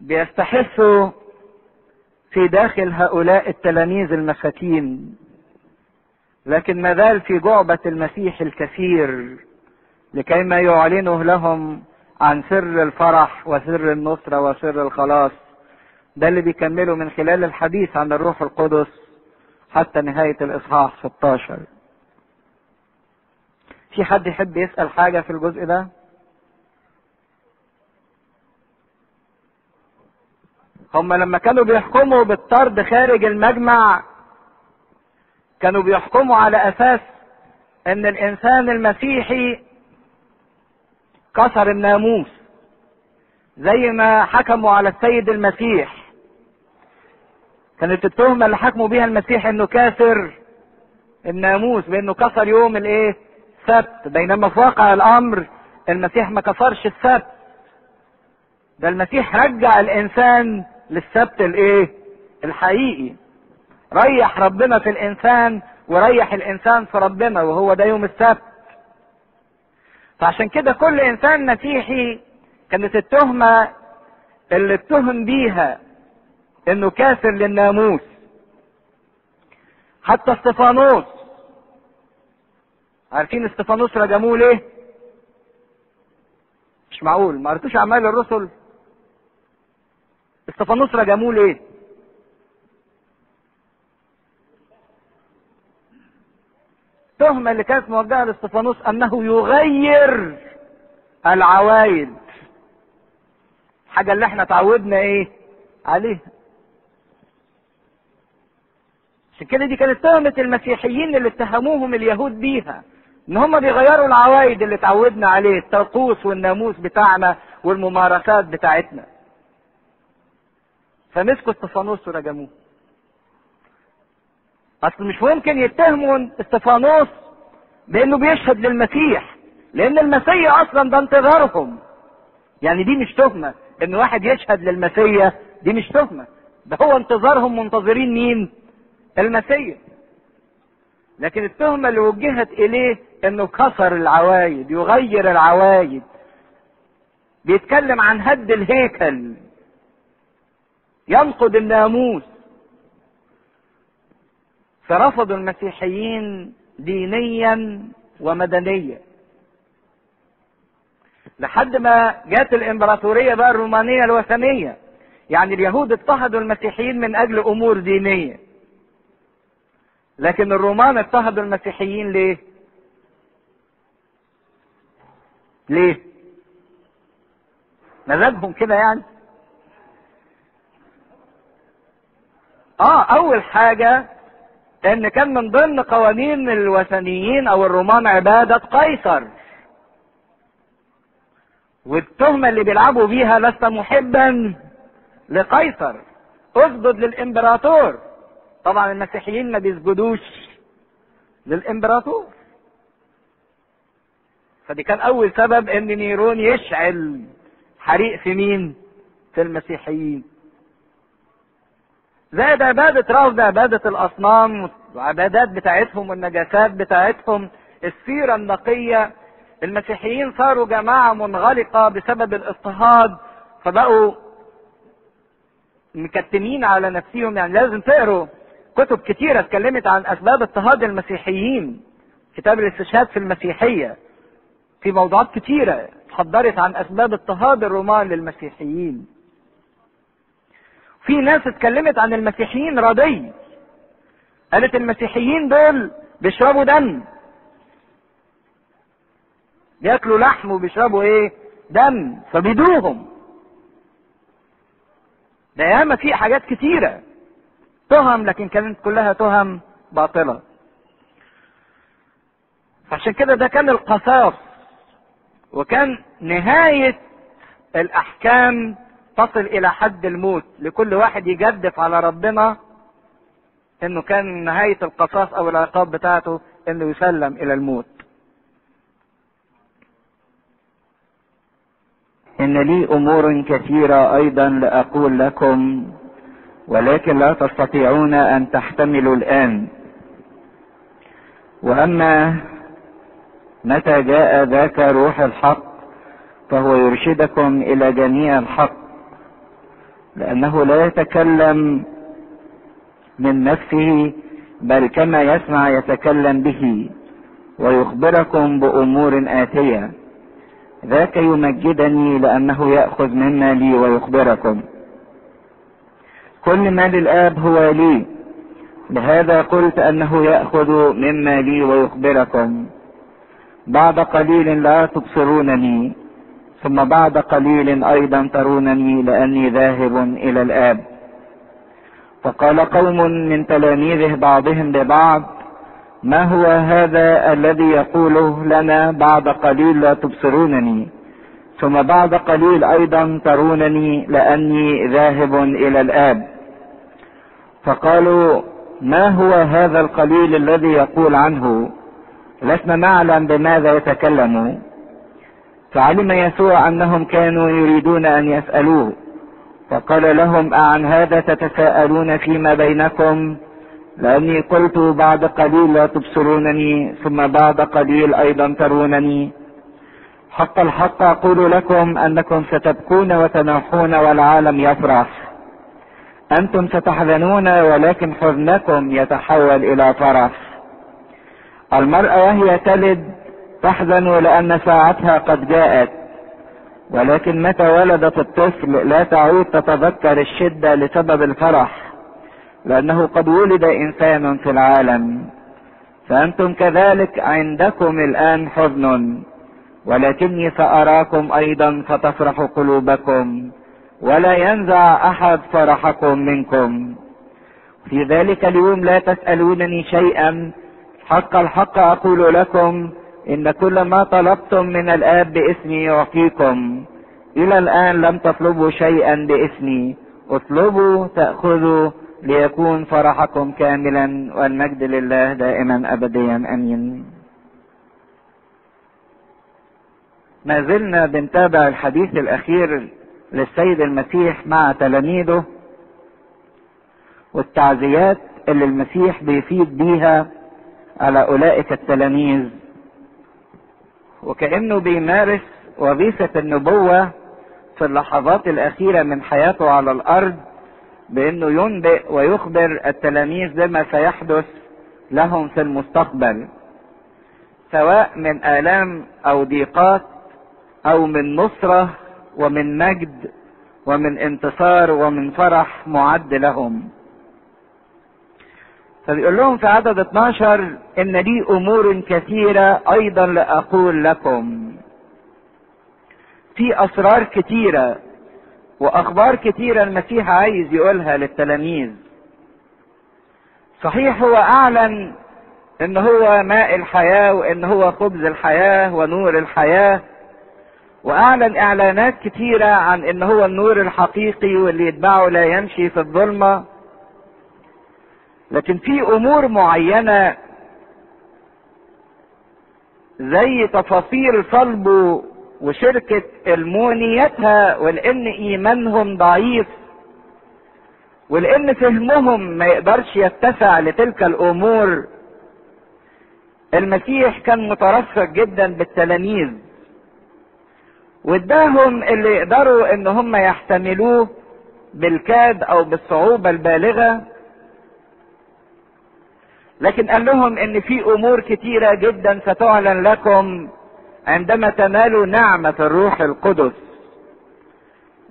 بيستحثه 0.02 1.12
في 2.32 2.48
داخل 2.48 2.92
هؤلاء 2.92 3.50
التلاميذ 3.50 4.12
المساكين 4.14 5.16
لكن 6.46 6.82
ما 6.82 6.94
زال 6.96 7.22
في 7.22 7.40
جعبة 7.40 7.80
المسيح 7.86 8.42
الكثير 8.42 9.38
لكي 10.14 10.44
ما 10.44 10.60
يعلنه 10.60 11.24
لهم 11.24 11.84
عن 12.22 12.44
سر 12.50 12.84
الفرح 12.84 13.48
وسر 13.48 13.92
النصرة 13.92 14.42
وسر 14.42 14.82
الخلاص 14.82 15.32
ده 16.16 16.28
اللي 16.28 16.42
بيكمله 16.42 16.96
من 16.96 17.10
خلال 17.10 17.44
الحديث 17.44 17.98
عن 17.98 18.14
الروح 18.14 18.42
القدس 18.42 18.88
حتى 19.72 20.02
نهاية 20.02 20.38
الإصحاح 20.42 20.94
16 21.00 21.60
في 23.96 24.04
حد 24.04 24.28
يحب 24.28 24.58
يسأل 24.58 24.90
حاجة 24.90 25.22
في 25.22 25.30
الجزء 25.30 25.66
ده؟ 25.66 25.88
هم 30.96 31.14
لما 31.14 31.38
كانوا 31.38 31.64
بيحكموا 31.64 32.24
بالطرد 32.24 32.82
خارج 32.82 33.26
المجمع 33.26 34.04
كانوا 35.60 35.84
بيحكموا 35.84 36.36
على 36.36 36.58
أساس 36.70 37.00
إن 37.88 38.06
الإنسان 38.06 38.70
المسيحي 38.70 39.60
كسر 41.36 41.72
الناموس 41.72 42.28
زي 43.58 43.92
ما 43.92 44.26
حكموا 44.26 44.72
على 44.72 44.90
السيد 44.90 45.30
المسيح. 45.30 45.96
كانت 47.80 48.06
التهمة 48.06 48.46
اللي 48.46 48.58
حكموا 48.58 48.88
بيها 48.88 49.06
المسيح 49.06 49.46
إنه 49.46 49.66
كاسر 49.68 50.34
الناموس 51.26 51.86
بإنه 51.86 52.14
كسر 52.14 52.48
يوم 52.48 52.78
الإيه؟ 52.78 53.16
السبت. 53.62 54.08
بينما 54.08 54.50
في 54.50 54.60
واقع 54.60 54.94
الأمر 54.94 55.46
المسيح 55.90 56.30
ما 56.30 56.42
كسرش 56.42 56.86
السبت. 56.86 57.26
ده 58.80 58.90
المسيح 58.90 59.36
رجع 59.36 59.80
الإنسان 59.80 60.64
للسبت 60.90 61.42
الايه؟ 61.42 61.90
الحقيقي. 62.44 63.16
ريح 63.94 64.40
ربنا 64.40 64.80
في 64.80 64.90
الإنسان 64.90 65.62
وريح 65.88 66.34
الإنسان 66.34 66.86
في 66.86 66.98
ربنا 66.98 67.42
وهو 67.42 67.74
ده 67.74 67.86
يوم 67.86 68.04
السبت. 68.06 68.42
فعشان 70.20 70.50
كده 70.50 70.72
كل 70.74 71.00
إنسان 71.00 71.46
مسيحي 71.46 72.20
كانت 72.72 72.96
التهمة 72.96 73.72
اللي 74.52 74.74
اتهم 74.74 75.26
بيها 75.26 75.80
إنه 76.68 76.90
كاسر 76.90 77.32
للناموس. 77.32 78.02
حتى 80.04 80.34
استفانوس. 80.34 81.04
عارفين 83.12 83.46
استفانوس 83.46 83.98
رجموه 83.98 84.38
ليه؟ 84.38 84.62
مش 86.92 87.04
معقول. 87.04 87.40
ما 87.42 87.50
قريتوش 87.50 87.76
أعمال 87.76 88.06
الرسل؟ 88.06 88.50
استفانوس 90.50 90.96
رجموه 90.96 91.34
ليه؟ 91.34 91.60
التهمة 97.14 97.52
اللي 97.52 97.64
كانت 97.64 97.90
موجهة 97.90 98.24
لإستفانوس 98.24 98.82
أنه 98.88 99.24
يغير 99.24 100.38
العوايد. 101.28 102.10
حاجة 103.90 104.14
اللي 104.14 104.26
إحنا 104.26 104.44
تعودنا 104.44 104.98
إيه؟ 104.98 105.28
عليها. 105.86 106.20
عشان 109.36 109.48
كده 109.48 109.66
دي 109.66 109.76
كانت 109.76 110.04
تهمة 110.04 110.34
المسيحيين 110.38 111.16
اللي 111.16 111.28
اتهموهم 111.30 111.94
اليهود 111.94 112.40
بيها 112.40 112.84
إن 113.30 113.38
هم 113.38 113.60
بيغيروا 113.60 114.06
العوايد 114.08 114.62
اللي 114.62 114.76
اتعودنا 114.76 115.28
عليه 115.28 115.60
الطقوس 115.60 116.26
والناموس 116.26 116.76
بتاعنا 116.78 117.36
والممارسات 117.64 118.46
بتاعتنا. 118.46 119.06
فمسكوا 121.16 121.54
استفانوس 121.54 122.08
ورجموه. 122.08 122.48
أصل 124.84 125.04
مش 125.04 125.22
ممكن 125.24 125.58
يتهموا 125.58 126.28
استفانوس 126.42 127.08
بأنه 127.88 128.18
بيشهد 128.18 128.60
للمسيح 128.66 129.36
لأن 129.74 130.00
المسيح 130.00 130.60
أصلا 130.60 130.90
ده 130.90 131.00
انتظارهم. 131.00 131.80
يعني 132.62 132.84
دي 132.84 132.96
مش 132.96 133.14
تهمة 133.14 133.54
إن 133.84 133.96
واحد 133.96 134.26
يشهد 134.26 134.64
للمسيح 134.64 135.34
دي 135.64 135.74
مش 135.74 135.88
تهمة. 135.90 136.28
ده 136.66 136.78
هو 136.82 136.98
انتظارهم 136.98 137.60
منتظرين 137.60 138.14
مين؟ 138.14 138.52
المسيح. 139.18 139.78
لكن 141.20 141.44
التهمة 141.44 141.90
اللي 141.90 142.00
وجهت 142.00 142.52
إليه 142.52 142.98
إنه 143.24 143.48
كسر 143.48 143.96
العوايد 143.96 144.72
يغير 144.72 145.32
العوايد. 145.32 146.04
بيتكلم 147.46 148.02
عن 148.02 148.22
هد 148.22 148.52
الهيكل. 148.52 149.34
ينقض 151.08 151.56
الناموس. 151.56 152.24
فرفضوا 154.88 155.36
المسيحيين 155.36 156.54
دينيا 156.80 157.84
ومدنيا. 158.20 159.02
لحد 161.40 161.76
ما 161.76 162.22
جات 162.26 162.54
الإمبراطورية 162.54 163.34
بقى 163.36 163.52
الرومانية 163.52 164.04
الوثنية. 164.04 164.78
يعني 165.30 165.54
اليهود 165.54 165.92
اضطهدوا 165.92 166.40
المسيحيين 166.40 167.00
من 167.00 167.16
أجل 167.16 167.40
أمور 167.40 167.80
دينية. 167.80 168.40
لكن 170.20 170.52
الرومان 170.52 170.98
اضطهدوا 170.98 171.44
المسيحيين 171.44 172.12
ليه؟ 172.12 172.38
ليه؟ 175.70 176.04
مزاجهم 178.08 178.54
كده 178.54 178.76
يعني. 178.76 179.04
آه 182.80 183.02
أول 183.04 183.44
حاجة 183.44 184.06
إن 184.86 185.08
كان 185.08 185.34
من 185.34 185.52
ضمن 185.52 185.80
قوانين 185.80 186.50
الوثنيين 186.50 187.48
أو 187.48 187.66
الرومان 187.66 188.08
عبادة 188.08 188.58
قيصر. 188.58 189.24
والتهمة 191.86 192.50
اللي 192.50 192.64
بيلعبوا 192.64 193.08
بيها 193.08 193.40
لست 193.40 193.66
محبا 193.66 194.56
لقيصر. 195.30 195.96
أسجد 196.56 196.86
للإمبراطور. 197.00 198.00
طبعا 198.64 198.92
المسيحيين 198.92 199.52
ما 199.52 199.60
بيسجدوش 199.60 200.20
للإمبراطور. 201.46 202.26
فدي 204.68 204.84
كان 204.84 205.00
أول 205.00 205.32
سبب 205.38 205.70
إن 205.70 205.88
نيرون 205.88 206.40
يشعل 206.40 207.26
حريق 207.80 208.20
في 208.20 208.36
مين؟ 208.36 208.76
في 209.34 209.42
المسيحيين. 209.42 210.24
زائد 212.34 212.62
عبادة 212.62 213.06
رفض 213.10 213.40
عبادة 213.40 213.82
الأصنام 213.90 214.70
والعبادات 214.96 215.50
بتاعتهم 215.50 216.10
والنجاسات 216.10 216.72
بتاعتهم. 216.72 217.50
السيرة 217.84 218.36
النقية 218.36 219.12
المسيحيين 219.64 220.34
صاروا 220.38 220.66
جماعة 220.66 221.14
منغلقة 221.14 221.90
بسبب 221.90 222.34
الاضطهاد 222.34 223.18
فبقوا 223.64 224.12
مكتمين 225.96 226.64
على 226.64 226.90
نفسهم. 226.90 227.38
يعني 227.38 227.54
لازم 227.54 227.82
تقروا 227.82 228.26
كتب 228.78 228.98
كتيرة 229.00 229.40
اتكلمت 229.40 229.88
عن 229.88 230.06
أسباب 230.06 230.42
اضطهاد 230.42 230.84
المسيحيين. 230.84 231.82
كتاب 232.38 232.60
الاستشهاد 232.60 233.08
في 233.08 233.20
المسيحية. 233.20 233.96
في 234.82 234.92
موضوعات 234.92 235.32
كتيرة 235.36 235.88
اتحضرت 236.08 236.60
عن 236.60 236.76
أسباب 236.76 237.14
اضطهاد 237.14 237.64
الرومان 237.64 238.10
للمسيحيين. 238.10 239.15
في 241.06 241.16
ناس 241.18 241.48
اتكلمت 241.48 241.98
عن 242.00 242.14
المسيحيين 242.14 242.80
ردي 242.80 243.32
قالت 244.54 244.76
المسيحيين 244.76 245.48
دول 245.50 245.92
بيشربوا 246.22 246.64
دم. 246.64 247.04
بياكلوا 249.82 250.18
لحم 250.20 250.52
وبيشربوا 250.52 251.04
إيه؟ 251.04 251.32
دم. 251.70 252.20
فبيدوهم. 252.32 253.10
ده 255.56 255.64
ياما 255.64 255.96
في 255.96 256.14
حاجات 256.14 256.46
كتيرة. 256.46 257.02
تهم 257.90 258.26
لكن 258.26 258.50
كانت 258.50 258.80
كلها 258.80 259.14
تهم 259.14 259.62
باطلة. 259.92 260.42
فعشان 262.90 263.14
كده 263.14 263.36
ده 263.36 263.48
كان 263.48 263.70
القصاص. 263.70 264.34
وكان 265.54 266.04
نهاية 266.22 267.00
الأحكام 267.76 268.76
تصل 269.18 269.40
إلى 269.40 269.70
حد 269.72 270.06
الموت 270.06 270.44
لكل 270.60 270.94
واحد 270.94 271.28
يجدف 271.28 271.80
على 271.80 272.00
ربنا 272.00 272.58
إنه 273.84 274.02
كان 274.02 274.44
نهاية 274.44 274.78
القصاص 274.84 275.34
أو 275.34 275.50
العقاب 275.50 275.92
بتاعته 275.92 276.40
إنه 276.68 276.86
يسلم 276.90 277.34
إلى 277.34 277.54
الموت. 277.54 277.86
إن 282.40 282.58
لي 282.62 282.86
أمور 282.86 283.42
كثيرة 283.42 284.16
أيضا 284.16 284.50
لأقول 284.50 285.20
لكم 285.20 285.86
ولكن 286.68 287.18
لا 287.20 287.34
تستطيعون 287.34 288.14
أن 288.14 288.52
تحتملوا 288.52 289.16
الآن. 289.16 289.68
وأما 291.64 292.36
متى 293.64 294.02
جاء 294.02 294.44
ذاك 294.44 294.80
روح 294.80 295.20
الحق 295.20 295.64
فهو 296.50 296.76
يرشدكم 296.76 297.62
إلى 297.62 297.92
جميع 297.92 298.40
الحق 298.40 298.85
لأنه 300.16 300.66
لا 300.66 300.86
يتكلم 300.86 301.84
من 303.20 303.44
نفسه 303.44 304.14
بل 304.62 304.88
كما 304.88 305.22
يسمع 305.22 305.70
يتكلم 305.70 306.42
به 306.42 306.90
ويخبركم 307.60 308.60
بأمور 308.60 309.24
آتية. 309.28 309.92
ذاك 310.86 311.18
يمجدني 311.18 312.20
لأنه 312.20 312.70
يأخذ 312.70 313.10
مما 313.10 313.54
لي 313.54 313.74
ويخبركم. 313.74 314.62
كل 316.46 316.72
ما 316.72 316.88
للآب 316.88 317.40
هو 317.40 317.72
لي 317.72 318.06
لهذا 318.90 319.42
قلت 319.42 319.80
أنه 319.80 320.26
يأخذ 320.26 320.94
مما 320.94 321.42
لي 321.42 321.64
ويخبركم. 321.64 322.66
بعد 323.68 324.00
قليل 324.00 324.64
لا 324.64 324.86
تبصرونني. 324.86 325.94
ثم 326.66 326.84
بعد 326.84 327.18
قليل 327.18 327.84
أيضا 327.84 328.30
ترونني 328.34 329.02
لأني 329.02 329.50
ذاهب 329.50 329.98
إلى 329.98 330.42
الآب. 330.42 330.80
فقال 332.24 332.60
قوم 332.60 332.98
من 333.30 333.48
تلاميذه 333.48 334.16
بعضهم 334.16 334.72
لبعض 334.72 335.24
ما 336.04 336.24
هو 336.24 336.46
هذا 336.46 337.34
الذي 337.34 337.64
يقوله 337.64 338.46
لنا 338.46 338.92
بعد 338.92 339.28
قليل 339.28 339.82
لا 339.82 339.94
تبصرونني؟ 339.94 340.88
ثم 341.60 341.82
بعد 341.82 342.14
قليل 342.14 342.64
أيضا 342.64 343.20
ترونني 343.26 344.06
لأني 344.06 344.88
ذاهب 344.88 345.36
إلى 345.36 345.82
الآب. 345.82 346.28
فقالوا 347.64 348.42
ما 348.82 349.08
هو 349.10 349.34
هذا 349.34 349.80
القليل 349.80 350.36
الذي 350.36 350.72
يقول 350.72 351.16
عنه؟ 351.16 351.70
لسنا 352.44 352.76
نعلم 352.76 353.28
بماذا 353.28 353.74
يتكلم. 353.74 354.60
فعلم 355.76 356.12
يسوع 356.12 356.68
أنهم 356.68 357.06
كانوا 357.06 357.50
يريدون 357.50 358.06
أن 358.06 358.30
يسألوه. 358.30 358.94
فقال 359.70 360.18
لهم 360.18 360.54
أعن 360.54 360.86
هذا 360.86 361.20
تتساءلون 361.20 362.18
فيما 362.18 362.54
بينكم؟ 362.54 363.36
لأني 363.98 364.40
قلت 364.42 364.78
بعد 364.78 365.26
قليل 365.26 365.74
لا 365.74 365.86
تبصرونني 365.86 366.96
ثم 367.04 367.28
بعد 367.28 367.62
قليل 367.62 368.16
أيضا 368.16 368.56
ترونني. 368.60 369.32
حق 370.32 370.60
الحق 370.60 371.02
أقول 371.02 371.52
لكم 371.52 371.98
أنكم 371.98 372.44
ستبكون 372.52 373.12
وتنوحون 373.12 373.96
والعالم 373.96 374.60
يفرح. 374.60 375.08
أنتم 376.40 376.68
ستحزنون 376.68 377.48
ولكن 377.48 378.14
حزنكم 378.14 378.92
يتحول 378.92 379.64
إلى 379.64 379.94
فرح. 379.94 380.32
المرأة 381.74 382.24
وهي 382.24 382.58
تلد 382.58 383.15
تحزن 383.66 384.08
لأن 384.24 384.60
ساعتها 384.66 385.18
قد 385.18 385.48
جاءت. 385.48 385.90
ولكن 386.92 387.42
متى 387.42 387.68
ولدت 387.68 388.18
الطفل 388.18 388.90
لا 388.90 389.04
تعود 389.04 389.46
تتذكر 389.46 390.22
الشدة 390.22 390.76
لسبب 390.76 391.22
الفرح 391.22 391.72
لأنه 392.66 393.08
قد 393.08 393.28
ولد 393.28 393.64
إنسان 393.64 394.38
في 394.38 394.50
العالم. 394.50 395.30
فأنتم 396.10 396.54
كذلك 396.54 397.20
عندكم 397.20 398.00
الآن 398.00 398.50
حزن 398.50 398.84
ولكني 399.86 400.52
سأراكم 400.58 401.32
أيضا 401.32 401.84
فتفرح 401.88 402.42
قلوبكم 402.42 403.52
ولا 404.02 404.34
ينزع 404.34 405.10
أحد 405.10 405.40
فرحكم 405.54 406.18
منكم. 406.20 406.96
في 407.90 408.04
ذلك 408.04 408.46
اليوم 408.46 408.80
لا 408.86 409.00
تسألونني 409.00 409.84
شيئا 409.84 410.52
حق 411.06 411.36
الحق 411.36 411.78
أقول 411.78 412.34
لكم 412.34 412.90
إن 413.30 413.52
كل 413.52 413.82
ما 413.82 414.04
طلبتم 414.04 414.66
من 414.66 414.90
الآب 414.90 415.34
باسمي 415.34 415.84
يعطيكم. 415.84 416.86
إلى 417.38 417.58
الآن 417.58 418.02
لم 418.02 418.18
تطلبوا 418.18 418.70
شيئا 418.70 419.16
باسمي 419.16 419.96
اطلبوا 420.30 421.08
تأخذوا 421.08 421.92
ليكون 422.24 422.86
فرحكم 422.86 423.52
كاملا 423.52 424.34
والمجد 424.36 424.84
لله 424.84 425.34
دائما 425.34 425.94
أبديا 425.94 426.36
أمين. 426.36 427.06
ما 430.46 430.62
زلنا 430.62 431.06
بنتابع 431.06 431.68
الحديث 431.68 432.10
الأخير 432.14 432.90
للسيد 433.34 433.82
المسيح 433.82 434.48
مع 434.48 434.72
تلاميذه 434.72 435.44
والتعزيات 437.34 438.18
اللي 438.50 438.66
المسيح 438.66 439.24
بيفيد 439.24 439.78
بيها 439.78 440.28
على 441.00 441.28
أولئك 441.28 441.72
التلاميذ. 441.72 442.50
وكأنه 444.26 444.78
بيمارس 444.80 445.42
وظيفة 445.78 446.30
النبوة 446.36 447.10
في 447.78 447.86
اللحظات 447.86 448.48
الأخيرة 448.48 449.04
من 449.04 449.22
حياته 449.22 449.70
على 449.70 449.92
الأرض 449.92 450.36
بأنه 451.10 451.64
ينبئ 451.64 452.14
ويخبر 452.14 452.82
التلاميذ 452.86 453.54
بما 453.54 453.86
سيحدث 453.92 454.46
لهم 455.12 455.48
في 455.48 455.62
المستقبل 455.62 456.48
سواء 457.72 458.12
من 458.16 458.44
آلام 458.44 459.06
أو 459.26 459.44
ضيقات 459.44 460.02
أو 460.86 461.06
من 461.06 461.36
نصرة 461.36 461.90
ومن 462.38 462.78
مجد 462.78 463.32
ومن 463.86 464.18
انتصار 464.18 464.92
ومن 464.92 465.32
فرح 465.32 465.88
معد 465.88 466.34
لهم. 466.34 466.90
فبيقول 469.08 469.38
لهم 469.38 469.58
في 469.58 469.68
عدد 469.68 470.00
12 470.00 470.78
إن 470.98 471.18
لي 471.18 471.46
أمور 471.50 472.00
كثيرة 472.00 472.82
أيضا 472.92 473.26
لاقول 473.26 474.04
لكم. 474.04 474.72
في 476.56 476.84
أسرار 476.86 477.24
كثيرة 477.24 477.98
وأخبار 478.80 479.36
كثيرة 479.36 479.84
المسيح 479.84 480.30
عايز 480.30 480.74
يقولها 480.74 481.18
للتلاميذ. 481.18 481.92
صحيح 483.84 484.22
هو 484.22 484.36
أعلن 484.36 485.14
إن 485.82 485.98
هو 485.98 486.44
ماء 486.44 486.76
الحياة 486.76 487.34
وإن 487.34 487.64
هو 487.64 487.92
خبز 487.92 488.26
الحياة 488.26 488.96
ونور 488.96 489.38
الحياة 489.40 490.02
وأعلن 491.04 491.58
إعلانات 491.58 492.14
كثيرة 492.24 492.66
عن 492.66 493.04
إن 493.04 493.24
هو 493.24 493.46
النور 493.46 493.82
الحقيقي 493.82 494.56
واللي 494.56 494.88
يتبعه 494.88 495.28
لا 495.28 495.46
يمشي 495.46 495.90
في 495.90 496.00
الظلمة. 496.00 496.75
لكن 498.52 498.78
في 498.78 499.02
أمور 499.02 499.48
معينة 499.48 500.38
زي 503.20 503.68
تفاصيل 503.74 504.46
صلبه 504.52 505.24
وشركة 505.62 506.24
المونيتها 506.48 507.78
ولان 507.78 508.28
إيمانهم 508.28 509.18
ضعيف 509.18 509.68
ولان 511.30 511.74
فهمهم 511.74 512.42
ما 512.42 512.66
يقدرش 512.66 513.16
يتسع 513.16 513.80
لتلك 513.80 514.24
الأمور. 514.24 515.08
المسيح 516.74 517.40
كان 517.40 517.70
مترفق 517.70 518.24
جدا 518.24 518.74
بالتلاميذ 518.74 519.50
واداهم 521.24 522.04
اللي 522.04 522.30
يقدروا 522.36 522.94
إن 522.94 523.08
هم 523.08 523.36
يحتملوه 523.36 524.30
بالكاد 524.94 525.64
أو 525.64 525.84
بالصعوبة 525.84 526.50
البالغة. 526.50 527.22
لكن 529.82 530.08
قال 530.10 530.26
لهم 530.26 530.58
إن 530.58 530.80
في 530.80 531.04
أمور 531.06 531.42
كتيرة 531.42 531.94
جدا 531.96 532.40
ستعلن 532.46 533.04
لكم 533.08 533.68
عندما 534.28 534.70
تنالوا 534.70 535.26
نعمة 535.26 535.74
الروح 535.80 536.22
القدس. 536.22 536.72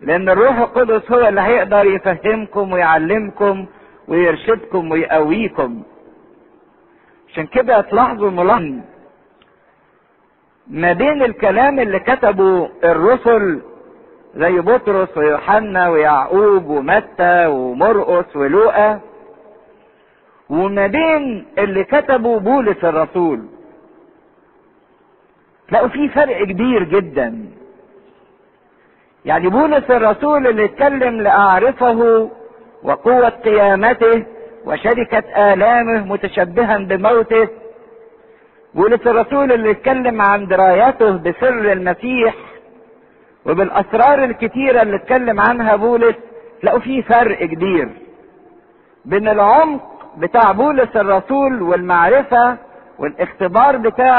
لأن 0.03 0.28
الروح 0.28 0.59
القدس 0.59 1.12
هو 1.12 1.28
اللي 1.28 1.40
هيقدر 1.40 1.86
يفهمكم 1.86 2.72
ويعلمكم 2.72 3.66
ويرشدكم 4.09 4.90
ويقويكم. 4.90 5.82
عشان 7.32 7.47
كده 7.47 7.80
تلاحظوا 7.80 8.30
ملاحظ 8.30 8.72
ما 10.66 10.92
بين 10.92 11.22
الكلام 11.22 11.80
اللي 11.80 11.99
كتبه 11.99 12.70
الرسل 12.84 13.61
زي 14.36 14.61
بطرس 14.61 15.16
ويوحنا 15.16 15.88
ويعقوب 15.88 16.66
ومتى 16.68 17.47
ومرقس 17.47 18.36
ولوقا 18.36 19.01
وما 20.51 20.86
بين 20.86 21.47
اللي 21.59 21.84
كتبه 21.84 22.38
بولس 22.40 22.84
الرسول 22.84 23.45
تلاقوا 25.68 25.88
في 25.88 26.09
فرق 26.09 26.45
كبير 26.45 26.82
جدا. 26.84 27.45
يعني 29.24 29.49
بولس 29.49 29.90
الرسول 29.90 30.47
اللي 30.47 30.64
اتكلم 30.64 31.20
لأعرفه 31.20 32.30
وقوة 32.82 33.28
قيامته 33.28 34.24
وشركة 34.64 35.53
آلامه 35.53 36.05
متشبها 36.07 36.78
بموته 36.78 37.49
بولس 38.74 39.07
الرسول 39.07 39.53
اللي 39.53 39.70
اتكلم 39.70 40.20
عن 40.22 40.47
درايته 40.47 41.11
بسر 41.11 41.72
المسيح 41.72 42.34
وبالأسرار 43.47 44.24
الكتيرة 44.24 44.82
اللي 44.82 44.97
اتكلم 44.97 45.40
عنها 45.40 45.76
بولس 45.76 46.14
تلاقوا 46.62 46.80
في 46.80 47.03
فرق 47.03 47.45
كبير 47.45 47.88
بين 49.05 49.28
العمق 49.28 49.93
بتاع 50.16 50.52
بولس 50.52 50.96
الرسول 50.96 51.62
والمعرفة 51.62 52.56
والاختبار 52.98 53.76
بتاع 53.76 54.12